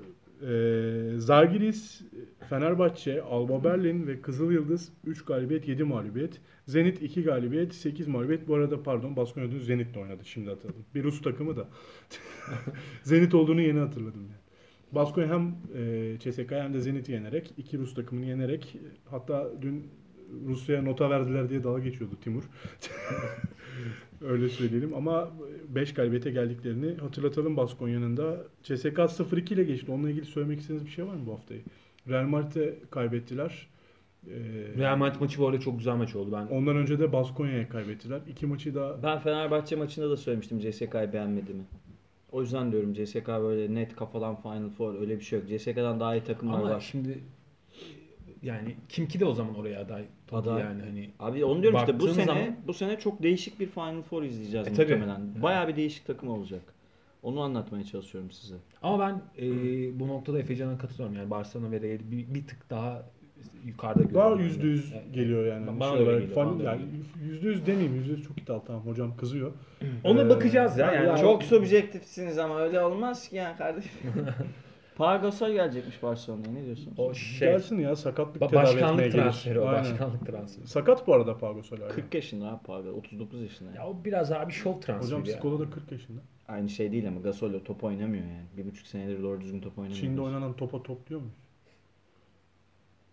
[0.42, 2.02] Ee, Zalgiris,
[2.48, 6.40] Fenerbahçe, Alba Berlin ve Kızıl Yıldız 3 galibiyet 7 mağlubiyet.
[6.66, 8.48] Zenit 2 galibiyet 8 mağlubiyet.
[8.48, 10.84] Bu arada pardon Baskonya dün Zenit'le oynadı şimdi hatırladım.
[10.94, 11.68] Bir Rus takımı da.
[13.02, 14.40] Zenit olduğunu yeni hatırladım yani.
[14.92, 18.76] Baskonya hem e, CSKA hem de Zenit'i yenerek, iki Rus takımını yenerek
[19.10, 19.86] hatta dün
[20.46, 22.42] Rusya'ya nota verdiler diye dalga geçiyordu Timur.
[24.20, 25.30] Öyle söyleyelim ama
[25.68, 28.36] 5 galibiyete geldiklerini hatırlatalım Baskonya'nın da.
[28.62, 29.92] CSK 0-2 ile geçti.
[29.92, 31.60] Onunla ilgili söylemek istediğiniz bir şey var mı bu haftayı?
[32.08, 33.66] Real Madrid'e kaybettiler.
[34.26, 34.30] Ee,
[34.78, 36.32] Real Madrid maçı bu arada çok güzel maç oldu.
[36.32, 38.20] Ben Ondan önce de Baskonya'ya kaybettiler.
[38.28, 41.64] İki maçı da Ben Fenerbahçe maçında da söylemiştim CSK'yı beğenmediğimi.
[42.32, 45.48] O yüzden diyorum CSK böyle net kafadan Final Four öyle bir şey yok.
[45.48, 46.80] CSK'dan daha iyi takımlar ama var.
[46.80, 47.18] şimdi
[48.42, 50.04] yani Kimki de o zaman oraya aday.
[50.26, 50.60] Tabii Aday.
[50.62, 54.02] yani hani Abi onu diyorum işte bu sene zaman- bu sene çok değişik bir Final
[54.02, 54.82] Four izleyeceğiz E, tabii.
[54.94, 55.42] muhtemelen.
[55.42, 56.62] Bayağı bir değişik takım olacak.
[57.22, 58.54] Onu anlatmaya çalışıyorum size.
[58.82, 59.50] Ama ben e,
[60.00, 61.16] bu noktada Efecan'a katılıyorum.
[61.16, 63.02] Yani Barcelona ve Real bir, bir tık daha
[63.66, 65.12] yukarıda daha görüyorum yüzde yüz yani.
[65.12, 65.80] geliyor yani.
[65.80, 66.82] Bana Şey öyle olarak geliyor, bana öyle yani
[67.22, 67.94] yüzde yüz demeyeyim.
[67.94, 68.82] Yüzde yüz çok iddialı tamam.
[68.86, 69.52] Hocam kızıyor.
[70.04, 70.92] Ona Ee, bakacağız ya.
[70.92, 73.90] Yani ya- Çok subjektifsiniz ama öyle olmaz ki ya kardeşim.
[75.00, 76.94] Pau Gasol gelecekmiş Barcelona'ya ne diyorsun?
[76.96, 79.12] o şey Gelsin ya sakatlık ba- tedavi etmeye başkanlık gelir.
[79.12, 79.66] transferi o.
[79.66, 79.82] Aynen.
[79.90, 80.66] Başkanlık transferi.
[80.66, 81.88] Sakat bu arada Pau Gasol hala.
[81.88, 83.70] 40 yaşında abi Pau Gasol, 39 yaşında.
[83.72, 85.38] Ya o biraz abi şov transferi Hocam ya.
[85.38, 86.20] Skola da 40 yaşında.
[86.48, 88.46] Aynı şey değil ama Gasol top oynamıyor yani.
[88.56, 90.00] Bir buçuk senedir doğru düzgün top oynamıyor.
[90.00, 91.36] Çin'de oynanan topa topluyor muyuz?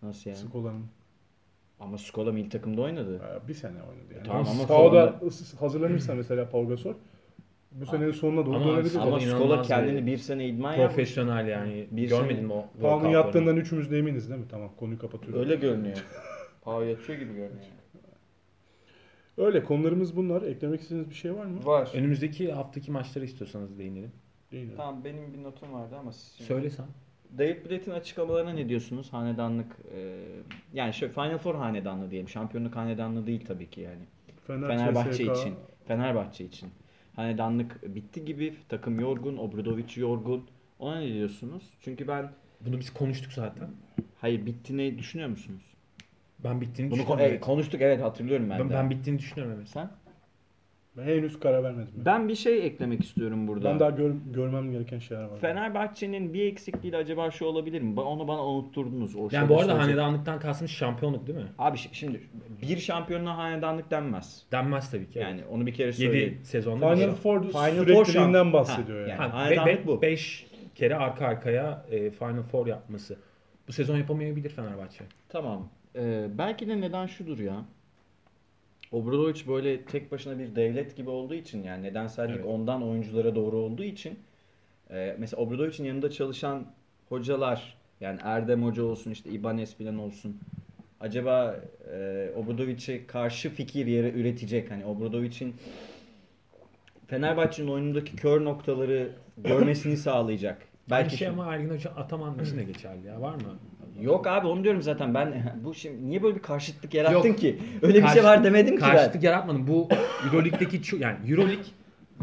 [0.02, 0.38] Nasıl yani?
[0.38, 0.86] Skola'nın.
[1.80, 3.20] Ama Skola milli takımda oynadı.
[3.44, 4.26] Ee, Bir sene oynadı yani.
[4.26, 5.20] Tamam ama Sahada
[5.60, 6.94] hazırlanırsa mesela Pau Gasol
[7.72, 8.94] bu senenin sonuna doğru Ama dönebilir.
[8.96, 10.86] Ama Skola kendini bir sene idman yapmış.
[10.88, 11.86] Profesyonel yani.
[11.90, 12.56] Bir Görmedin sene- mi o?
[12.56, 13.12] Pau'nun workoutlarını?
[13.14, 14.46] yattığından üçümüz de eminiz değil mi?
[14.50, 15.40] Tamam konuyu kapatıyoruz.
[15.40, 16.04] Öyle görünüyor.
[16.62, 17.66] Pau yatıyor gibi görünüyor.
[19.38, 20.42] Öyle konularımız bunlar.
[20.42, 21.64] Eklemek istediğiniz bir şey var mı?
[21.66, 21.90] Var.
[21.94, 24.12] Önümüzdeki haftaki maçları istiyorsanız değinelim.
[24.52, 24.70] Değil?
[24.76, 26.86] Tamam benim bir notum vardı ama siz şimdi- Söylesen.
[27.38, 29.12] David Blatt'in açıklamalarına ne diyorsunuz?
[29.12, 30.14] Hanedanlık e,
[30.72, 32.28] yani şöyle Final Four hanedanlığı diyelim.
[32.28, 34.02] Şampiyonluk hanedanlığı değil tabii ki yani.
[34.46, 35.54] Fener, Fenerbahçe CSKA için.
[35.86, 36.68] Fenerbahçe için.
[37.18, 38.54] Hanedanlık bitti gibi.
[38.68, 39.36] Takım yorgun.
[39.36, 40.44] Obradovic yorgun.
[40.78, 41.62] Ona ne diyorsunuz?
[41.80, 43.68] Çünkü ben Bunu biz konuştuk zaten.
[44.20, 45.62] hayır bittiğini düşünüyor musunuz?
[46.44, 47.24] Ben bittiğini Bunu düşünüyorum.
[47.24, 47.40] ko- evet.
[47.40, 48.74] konuştuk evet hatırlıyorum ben, ben, de.
[48.74, 49.68] ben bittiğini düşünüyorum evet.
[49.68, 49.90] Sen?
[50.96, 51.92] Ben henüz karar vermedim.
[51.96, 53.80] Ben, Ben bir şey eklemek istiyorum burada.
[53.80, 55.38] daha gör- görmem gereken şeyler var.
[55.38, 58.00] Fenerbahçe'nin bir eksikliği de acaba şu olabilir mi?
[58.00, 59.16] Onu bana unutturdunuz.
[59.16, 61.44] O Yani bu arada söyleyecek- hanedanlıktan kastımız şampiyonluk değil mi?
[61.58, 62.20] Abi şi- şimdi
[62.62, 64.42] bir şampiyonluğa hanedanlık denmez.
[64.52, 65.18] Denmez tabii ki.
[65.18, 66.32] Yani onu bir kere söyleyeyim.
[66.34, 67.14] 7 sezonda Final şey.
[67.14, 69.20] Four Final Four sürekliliğinden bahsediyor Ha, yani.
[69.20, 69.30] yani.
[69.30, 70.02] Ha, Hanedanlık bu.
[70.02, 73.16] 5 kere arka arkaya e, Final Four yapması.
[73.68, 75.04] Bu sezon yapamayabilir Fenerbahçe.
[75.28, 75.68] Tamam.
[75.96, 77.64] Ee, belki de neden şudur ya.
[78.92, 82.46] Obradovic böyle tek başına bir devlet gibi olduğu için yani nedensellik Evet.
[82.46, 84.18] ondan oyunculara doğru olduğu için
[84.90, 86.66] e, mesela Obradovic'in yanında çalışan
[87.08, 90.36] hocalar yani Erdem Hoca olsun işte Ibanez falan olsun
[91.00, 91.56] acaba
[91.92, 95.54] e, Obradovic'e karşı fikir yere üretecek hani Obradovic'in
[97.06, 100.67] Fenerbahçe'nin oyunundaki kör noktaları görmesini sağlayacak.
[100.90, 103.20] Belki şey ama Ergin Hoca Ataman için de geçerli ya.
[103.20, 103.58] Var mı?
[104.00, 107.38] Yok abi onu diyorum zaten ben bu şimdi niye böyle bir karşıtlık yarattın Yok.
[107.38, 107.58] ki?
[107.82, 108.90] Öyle bir şey var demedim ki ben.
[108.90, 109.66] Karşıtlık yaratmadım.
[109.66, 109.88] Bu
[110.26, 111.64] Euroleague'deki ço- yani Euroleague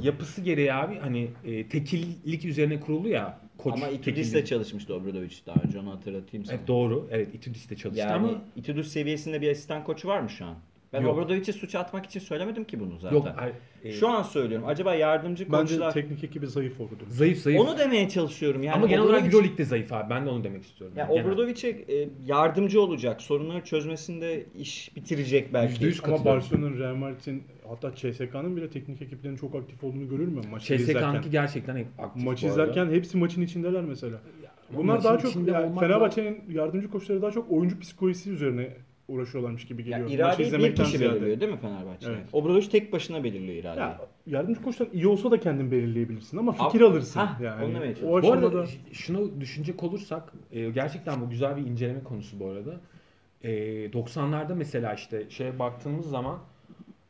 [0.02, 3.40] yapısı gereği abi hani e, tekillik üzerine kurulu ya.
[3.58, 4.26] Koç Ama tekilliği.
[4.26, 6.56] Itudis'le çalışmıştı Obradovic daha önce onu hatırlatayım sana.
[6.58, 7.08] Evet doğru.
[7.12, 10.56] Evet Itudis'te çalıştı yani ama Itudis seviyesinde bir asistan koçu var mı şu an?
[10.96, 11.14] Ben Yok.
[11.18, 13.16] Obradovic'e suç atmak için söylemedim ki bunu zaten.
[13.16, 14.68] yok hayır, e, Şu an söylüyorum.
[14.68, 15.94] Acaba yardımcı Bence koçlar...
[15.94, 16.90] teknik ekibi zayıf oldu.
[17.08, 17.60] zayıf zayıf.
[17.62, 18.64] Onu demeye çalışıyorum.
[18.64, 20.10] Yani ama genel olarak Obradovic- Euroleague'de zayıf abi.
[20.10, 20.98] Ben de onu demek istiyorum.
[20.98, 21.22] Ya Yani.
[21.22, 23.22] Obradovic'e e, yardımcı olacak.
[23.22, 25.72] Sorunları çözmesinde iş bitirecek belki.
[25.74, 26.42] Yüzde yüz Ama katılıyorum.
[26.42, 30.92] Barcelona'nın, Real Madrid'in hatta CSK'nın bile teknik ekiplerinin çok aktif olduğunu görür mü maçı CSK'nınki
[30.92, 31.32] izlerken?
[31.32, 34.18] gerçekten aktif Maçı izlerken hepsi maçın içindeler mesela.
[34.70, 38.70] Ama Bunlar daha çok yani Fenerbahçe'nin yardımcı koçları daha çok oyuncu psikolojisi üzerine
[39.08, 40.28] uğraşıyorlarmış gibi Ya geliyor.
[40.28, 41.16] Maçı iradeyi bir kişi ziyade.
[41.16, 42.12] belirliyor değil mi Fenerbahçe'de?
[42.12, 42.24] Evet.
[42.34, 43.80] Obradovic tek başına belirliyor iradeyi.
[43.80, 47.66] Ya yardımcı koçtan iyi olsa da kendin belirleyebilirsin ama fikir Ab- alırsın Hah, yani.
[47.66, 47.78] onu
[48.08, 48.12] o.
[48.12, 52.80] Bu aşamada arada şunu düşünecek olursak e, gerçekten bu güzel bir inceleme konusu bu arada.
[53.44, 53.50] E,
[53.92, 56.40] 90'larda mesela işte şeye baktığımız zaman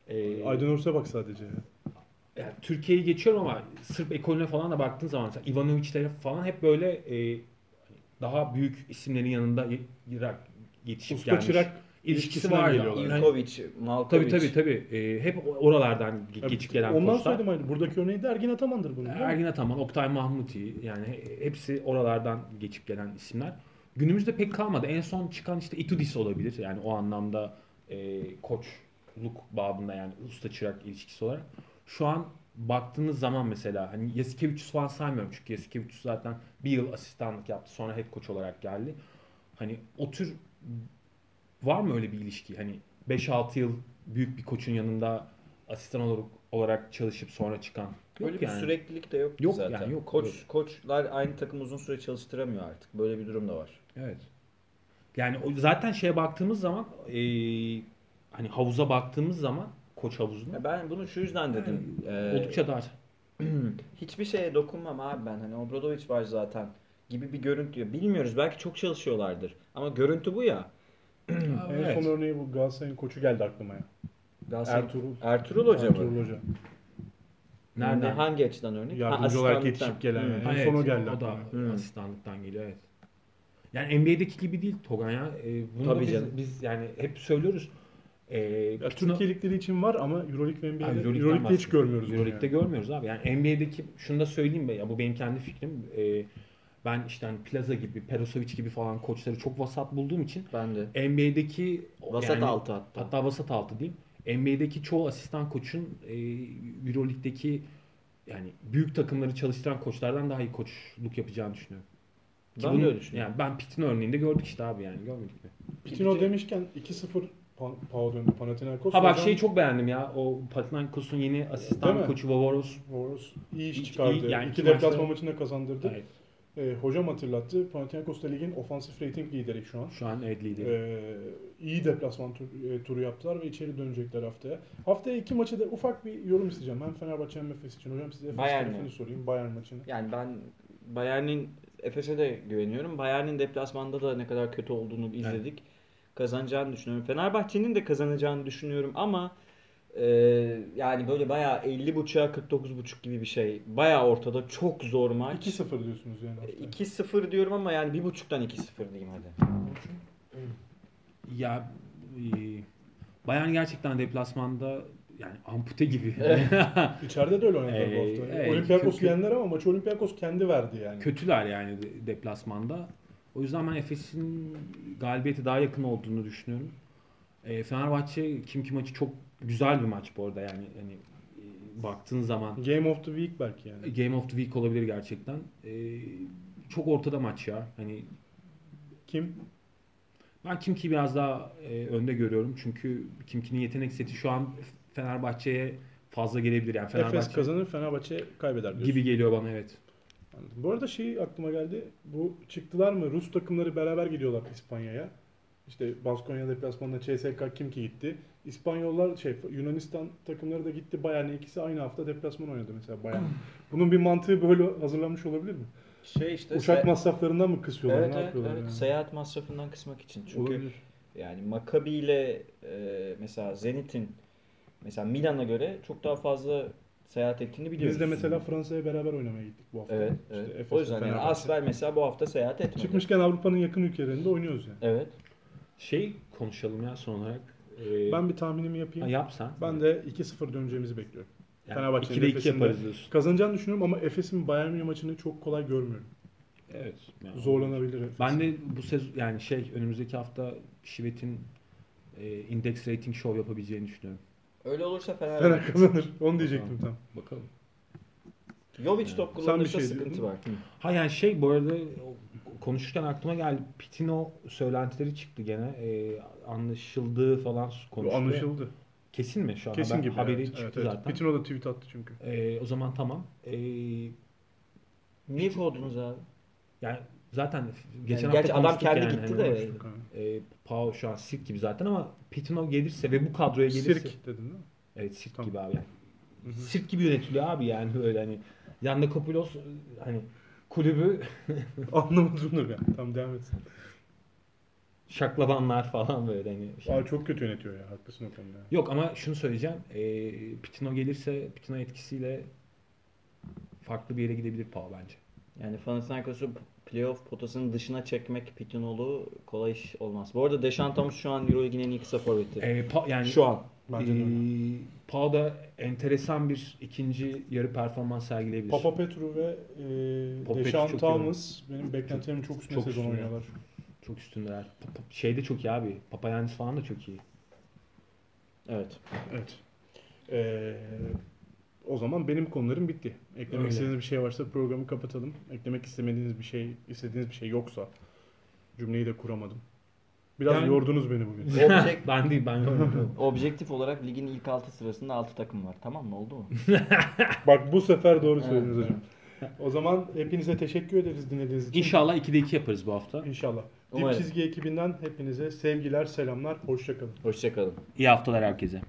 [0.08, 1.44] e, Aydın Örse bak sadece.
[2.38, 6.92] yani Türkiye'yi geçiyorum ama Sırp ekolüne falan da baktığın zaman mesela Ivanovic'lere falan hep böyle
[6.92, 7.40] e,
[8.22, 9.68] daha büyük isimlerin yanında
[10.86, 11.46] yetişip Usta gelmiş.
[11.46, 11.72] çırak
[12.04, 13.04] ilişkisi geliyorlar.
[13.10, 14.30] Yani- Ivkovic, Malkovic.
[14.30, 14.98] Tabii tabii tabii.
[14.98, 17.70] E, hep oralardan ge- Ya, geçip gelen Ondan söyledim aynı.
[17.70, 19.06] Buradaki örneği de Ergin Ataman'dır bunun.
[19.06, 19.24] değil mi?
[19.24, 23.54] Ergin Ataman, Oktay Mahmuti yani he- hepsi oralardan geçip gelen isimler.
[23.96, 24.88] Günümüzde pek kalmadı.
[24.88, 26.58] En son çıkan işte Itudis olabilir.
[26.58, 27.58] Yani o anlamda
[27.90, 31.44] e, koçluk babında yani usta çırak ilişkisi olarak.
[31.86, 32.26] Şu an
[32.56, 37.98] baktığınız zaman mesela hani Yasikevicius falan saymıyorum çünkü Yasikevicius zaten bir yıl asistanlık yaptı sonra
[37.98, 38.96] head coach olarak geldi.
[39.56, 40.34] Hani o tür
[41.64, 42.58] var mı öyle bir ilişki?
[42.58, 43.72] Hani 5-6 yıl
[44.08, 45.28] büyük bir koçun yanında
[45.68, 47.88] asistan olarak, olarak çalışıp sonra çıkan.
[48.20, 48.60] Öyle Yok bir yani.
[48.60, 49.82] süreklilik de yok, Yok zaten.
[49.82, 50.06] yani yok.
[50.06, 50.34] Koç Yok.
[50.48, 52.94] koçlar aynı takım uzun süre çalıştıramıyor artık.
[52.94, 53.70] Böyle bir durum da var.
[53.98, 54.18] Evet.
[55.18, 57.82] Yani o, zaten şeye baktığımız zaman eee,
[58.32, 61.96] hani havuza baktığımız zaman koç havuzuna ben bunu şu yüzden dedim.
[62.08, 62.92] Ee, oldukça dar.
[63.98, 65.40] hiçbir şeye dokunmam abi ben.
[65.40, 66.70] Hani Obradovic var zaten
[67.10, 67.94] gibi bir görüntü.
[67.94, 68.38] Bilmiyoruz.
[68.38, 69.56] Belki çok çalışıyorlardır.
[69.76, 70.70] Ama görüntü bu ya.
[71.30, 71.36] En
[71.74, 72.04] Evet.
[72.04, 73.84] son örneği bu Galatasaray'ın koçu geldi aklıma ya.
[74.52, 75.12] Galatasaray- Ertuğrul.
[75.22, 75.88] Ertuğrul Hoca mı?
[75.98, 76.40] Ertuğrul Hoca.
[77.78, 78.02] Nereden?
[78.02, 78.98] Ne, hangi açıdan örnek?
[78.98, 79.66] Yardımcı olarak asistanlıktan.
[79.88, 80.32] yetişip gelen Hı.
[80.32, 80.44] yani.
[80.44, 81.36] Ha, En evet, son o geldi O da.
[81.52, 81.72] Hı.
[81.74, 82.78] asistanlıktan geliyor evet.
[83.74, 85.32] Yani NBA'deki gibi değil Togan ya.
[85.46, 86.30] Ee, bunu Tabii biz, canım.
[86.38, 87.70] biz yani hep söylüyoruz.
[88.30, 88.40] Ee,
[88.82, 91.90] Ya, Türkiye ligleri için var ama Euroleague ve Ha, NBA'de Euroleague'den Euroleague'de hiç bahsediyorum.
[91.90, 92.60] görmüyoruz Euroleague'de yani.
[92.62, 93.06] görmüyoruz abi.
[93.06, 95.84] Yani NBA'deki şunu da söyleyeyim be ya bu benim kendi fikrim.
[95.98, 96.26] Ee,
[96.86, 101.10] ben işte hani Plaza gibi, Perosovic gibi falan koçları çok vasat bulduğum için Ben de.
[101.10, 101.82] NBA'deki
[102.12, 103.02] Vasat yani- altı hatta.
[103.02, 103.98] Hatta vasat altı diyeyim.
[104.28, 106.14] NBA'deki çoğu asistan koçun e,
[106.88, 107.62] Euroleague'deki
[108.28, 111.88] yani büyük takımları çalıştıran koçlardan daha iyi koçluk yapacağını düşünüyorum.
[112.58, 113.34] Ki Ben bunu- de öyle düşünüyorum.
[113.40, 115.50] Yani ben Pitt'in örneğinde gördük işte abi yani görmedik mi?
[115.84, 117.24] Pitino demişken 2-0
[117.60, 118.94] Pa- döndü Panathinaikos.
[118.94, 120.12] Ha bak Hocam- şeyi çok beğendim ya.
[120.16, 122.78] O Panathinaikos'un yeni asistan koçu Vovoros.
[122.90, 124.14] Voros iyi iş çıkardı.
[124.14, 125.92] iyi- yani İki deplasman maçında kazandırdı.
[125.94, 126.04] Evet,
[126.58, 127.72] Ee, hocam hatırlattı.
[127.72, 129.90] Panathinaikos da ligin ofansif rating lideri şu an.
[129.90, 130.70] şu an Ed lideri.
[130.70, 134.60] Ee, iyi deplasman tur- e, turu yaptılar ve içeri dönecekler haftaya.
[134.86, 136.82] Haftaya iki maçı da ufak bir yorum isteyeceğim.
[136.82, 137.92] Hem Fenerbahçe hem Efes için.
[137.96, 138.92] Hocam size Efes Bayern tarafını mi?
[138.92, 139.28] sorayım.
[139.28, 139.80] Bayern maçını.
[139.88, 140.28] Yani ben
[140.96, 141.50] Bayern'in
[141.84, 142.98] Efes'e de güveniyorum.
[142.98, 145.64] Bayern'in deplasmanda da ne kadar kötü olduğunu izledik.
[146.16, 147.06] Kazanacağını düşünüyorum.
[147.08, 149.32] Fenerbahçe'nin de kazanacağını düşünüyorum ama
[150.00, 153.62] Ee, yani böyle bayağı 50.5'a 49.5 gibi bir şey.
[153.68, 155.48] Bayağı ortada çok zor maç.
[155.48, 156.40] 2-0 diyorsunuz yani.
[156.40, 156.70] haftaya.
[156.70, 159.52] 2-0 diyorum ama yani bir buçuktan 2-0 diyeyim hadi.
[161.38, 161.72] Ya
[162.18, 162.22] e,
[163.28, 164.82] Bayern gerçekten deplasmanda
[165.20, 166.16] yani ampute gibi.
[167.06, 168.36] İçeride de öyle oynadılar Ee, bu hafta.
[168.38, 171.00] evet, Olympiakos kötü- yendiler ama maçı Olympiakos kendi verdi yani.
[171.00, 172.90] Kötüler yani de- deplasmanda.
[173.36, 174.58] O yüzden ben Efes'in
[175.00, 176.72] galibiyeti daha yakın olduğunu düşünüyorum.
[177.46, 179.10] E, Fenerbahçe Kimki maçı çok
[179.42, 183.70] güzel bir maç bu arada yani hani e, baktığın zaman Game of the Week belki
[183.70, 183.94] yani.
[183.94, 185.40] Game of the Week olabilir gerçekten.
[185.64, 186.00] E,
[186.70, 187.68] çok ortada maç ya.
[187.78, 188.06] Hani
[189.08, 189.36] Kim?
[190.46, 192.56] ben Kimki'yi biraz daha e, önde görüyorum.
[192.64, 194.50] Çünkü Kimki'nin yetenek seti şu an
[194.94, 195.76] Fenerbahçe'ye
[196.10, 196.76] fazla gelebilir.
[196.76, 198.86] Yani Fenerbahçe Efes kazanır, Fenerbahçe kaybeder diyorsun.
[198.86, 199.78] gibi geliyor bana evet.
[200.34, 200.64] Anladım.
[200.64, 201.86] Bu arada şey aklıma geldi.
[202.06, 203.12] Bu çıktılar mı?
[203.12, 205.10] Rus takımları beraber gidiyorlar İspanya'ya.
[205.68, 208.18] İşte Baskonya deplasmanında CSK Kimki gitti.
[208.46, 211.04] İspanyollar şey Yunanistan takımları da gitti.
[211.04, 213.24] Bayern ikisi aynı hafta deplasman oynadı mesela Bayern.
[213.72, 215.66] Bunun bir mantığı böyle hazırlanmış olabilir mi?
[216.04, 218.02] Şey işte Uçak se- masraflarından mı kısıyorlar?
[218.04, 218.62] Evet ne evet, yapıyorlar evet.
[218.62, 218.72] yani?
[218.72, 220.26] seyahat masrafından kısmak için.
[220.26, 220.74] Çünkü Olabilir.
[221.16, 224.10] yani Maccabi ile e, mesela Zenit'in
[224.82, 226.68] mesela Milan'a göre çok daha fazla
[227.06, 227.96] seyahat ettiğini biliyoruz.
[227.96, 229.96] Biz de mesela Fransa'ya beraber oynamaya gittik bu hafta.
[229.96, 230.50] Evet, İşte evet.
[230.50, 231.28] Efes o yüzden yani Fenerbahçe.
[231.30, 232.82] Asfer mesela bu hafta seyahat etmedi.
[232.82, 234.78] Çıkmışken Avrupa'nın yakın ülkelerinde oynuyoruz yani.
[234.82, 235.08] Evet.
[235.78, 237.55] Şey konuşalım ya son olarak.
[237.80, 239.08] E, Ben bir tahminimi yapayım.
[239.08, 239.50] ha, yap sen.
[239.62, 241.32] Ben de 2-0 döneceğimizi bekliyorum.
[241.68, 243.10] Yani Fenerbahçe'nin 2'de 2 Efes'in de- yaparız diyorsun.
[243.12, 246.06] Kazanacağını düşünüyorum ama Efes'in Bayern Münih maçını çok kolay görmüyorum.
[246.74, 246.96] Evet.
[247.26, 248.20] yani- Zorlanabilir Efes.
[248.20, 251.40] Ben de bu sezon yani şey önümüzdeki hafta Şivet'in
[252.20, 254.22] e, index rating show yapabileceğini düşünüyorum.
[254.66, 255.72] Öyle olursa Fener Fenerbahçe.
[255.74, 256.10] kazanır.
[256.22, 256.96] Onu diyecektim tam.
[257.24, 257.44] Bakalım.
[258.84, 260.36] Jovic top Sen bir kullanırsa şey sıkıntı var.
[260.80, 261.74] Ha yani şey bu arada
[262.62, 263.62] konuşurken aklıma geldi.
[263.80, 265.68] Pitino söylentileri çıktı gene.
[265.68, 268.22] E, anlaşıldığı falan Bu konuşuluyor.
[268.24, 268.70] anlaşıldı.
[269.14, 269.76] Kesin mi şu an?
[269.76, 270.14] Kesin Haber- gibi.
[270.16, 270.46] Haberi evet.
[270.48, 270.86] çıktı evet, evet.
[270.92, 271.12] zaten.
[271.14, 272.14] Pitino da tweet attı çünkü.
[272.24, 273.28] E, o zaman tamam.
[273.46, 273.52] E,
[275.30, 276.20] Niye kovdunuz abi?
[276.82, 276.98] yani
[277.32, 277.66] zaten
[278.06, 279.12] geçen Yani gerçi hafta adam konuştuk kendi yani.
[279.12, 280.36] gitti Hani, de.
[280.38, 284.26] E, Pau şu an sirk gibi zaten ama Pitino gelirse ve bu kadroya gelirse Sirk
[284.26, 284.60] dedin değil mi?
[284.96, 285.50] Evet sirk Tamam.
[285.50, 285.86] gibi abi yani.
[286.44, 286.54] Hı hı.
[286.54, 288.40] Sirk gibi yönetiliyor abi yani böyle hani
[288.82, 289.50] Yandakopoulos
[290.04, 290.22] hani
[290.70, 291.22] kulübü
[291.92, 292.78] Anlamadım dur ya.
[292.96, 293.42] Tamam devam et.
[295.16, 296.84] Şaklavanlar falan böyle hani.
[296.84, 296.96] şey.
[296.96, 297.90] Aa, çok kötü yönetiyor ya.
[297.92, 298.58] Haklısın o konuda.
[298.72, 299.76] Yok ama şunu söyleyeceğim.
[299.94, 300.02] E,
[300.56, 302.42] Pitino gelirse Pitino etkisiyle
[303.82, 305.16] farklı bir yere gidebilir Pau bence.
[305.64, 306.50] Yani Panathinaikos'u
[306.86, 310.32] playoff potasının dışına çekmek Pitinolu kolay iş olmaz.
[310.34, 312.60] Bu arada Deşantamus şu an Euroleague'in en iyi kısa forveti.
[312.60, 313.62] E, Pa- yani Şu an.
[313.90, 314.24] Bence de öyle.
[314.24, 318.72] e, Pau da enteresan bir ikinci yarı performans sergileyebilir.
[318.72, 323.44] Papa Petru ve e, Papa Deşan Petru çok Thomas benim beklentilerim çok üstüne sezon oynuyorlar.
[324.08, 324.70] Çok üstündeler.
[325.10, 325.98] Şey de çok iyi abi.
[326.12, 327.20] Papayannis falan da çok iyi.
[328.70, 329.00] Evet.
[329.34, 329.60] Evet.
[330.32, 330.76] Ee,
[331.88, 333.16] o zaman benim konularım bitti.
[333.38, 333.68] Eklemek Öyle.
[333.70, 335.34] istediğiniz bir şey varsa programı kapatalım.
[335.52, 337.88] Eklemek istemediğiniz bir şey, istediğiniz bir şey yoksa
[338.78, 339.58] cümleyi de kuramadım.
[340.40, 341.48] Biraz Yani- yordunuz beni bugün.
[341.50, 342.78] Objek- ben değil ben yok.
[343.18, 345.76] objektif olarak ligin ilk 6 sırasında 6 takım var.
[345.82, 346.18] Tamam mı?
[346.20, 346.50] Oldu mu?
[347.48, 348.98] Bak bu sefer doğru söylediniz hocam.
[349.60, 351.80] O zaman hepinize teşekkür ederiz dinlediğiniz için.
[351.80, 353.26] İnşallah 2'de 2 yaparız bu hafta.
[353.26, 353.62] İnşallah.
[353.96, 354.18] Dip Umarım.
[354.18, 357.12] çizgi ekibinden hepinize sevgiler, selamlar, hoşçakalın.
[357.24, 357.74] Hoşçakalın.
[357.98, 358.82] İyi haftalar herkese.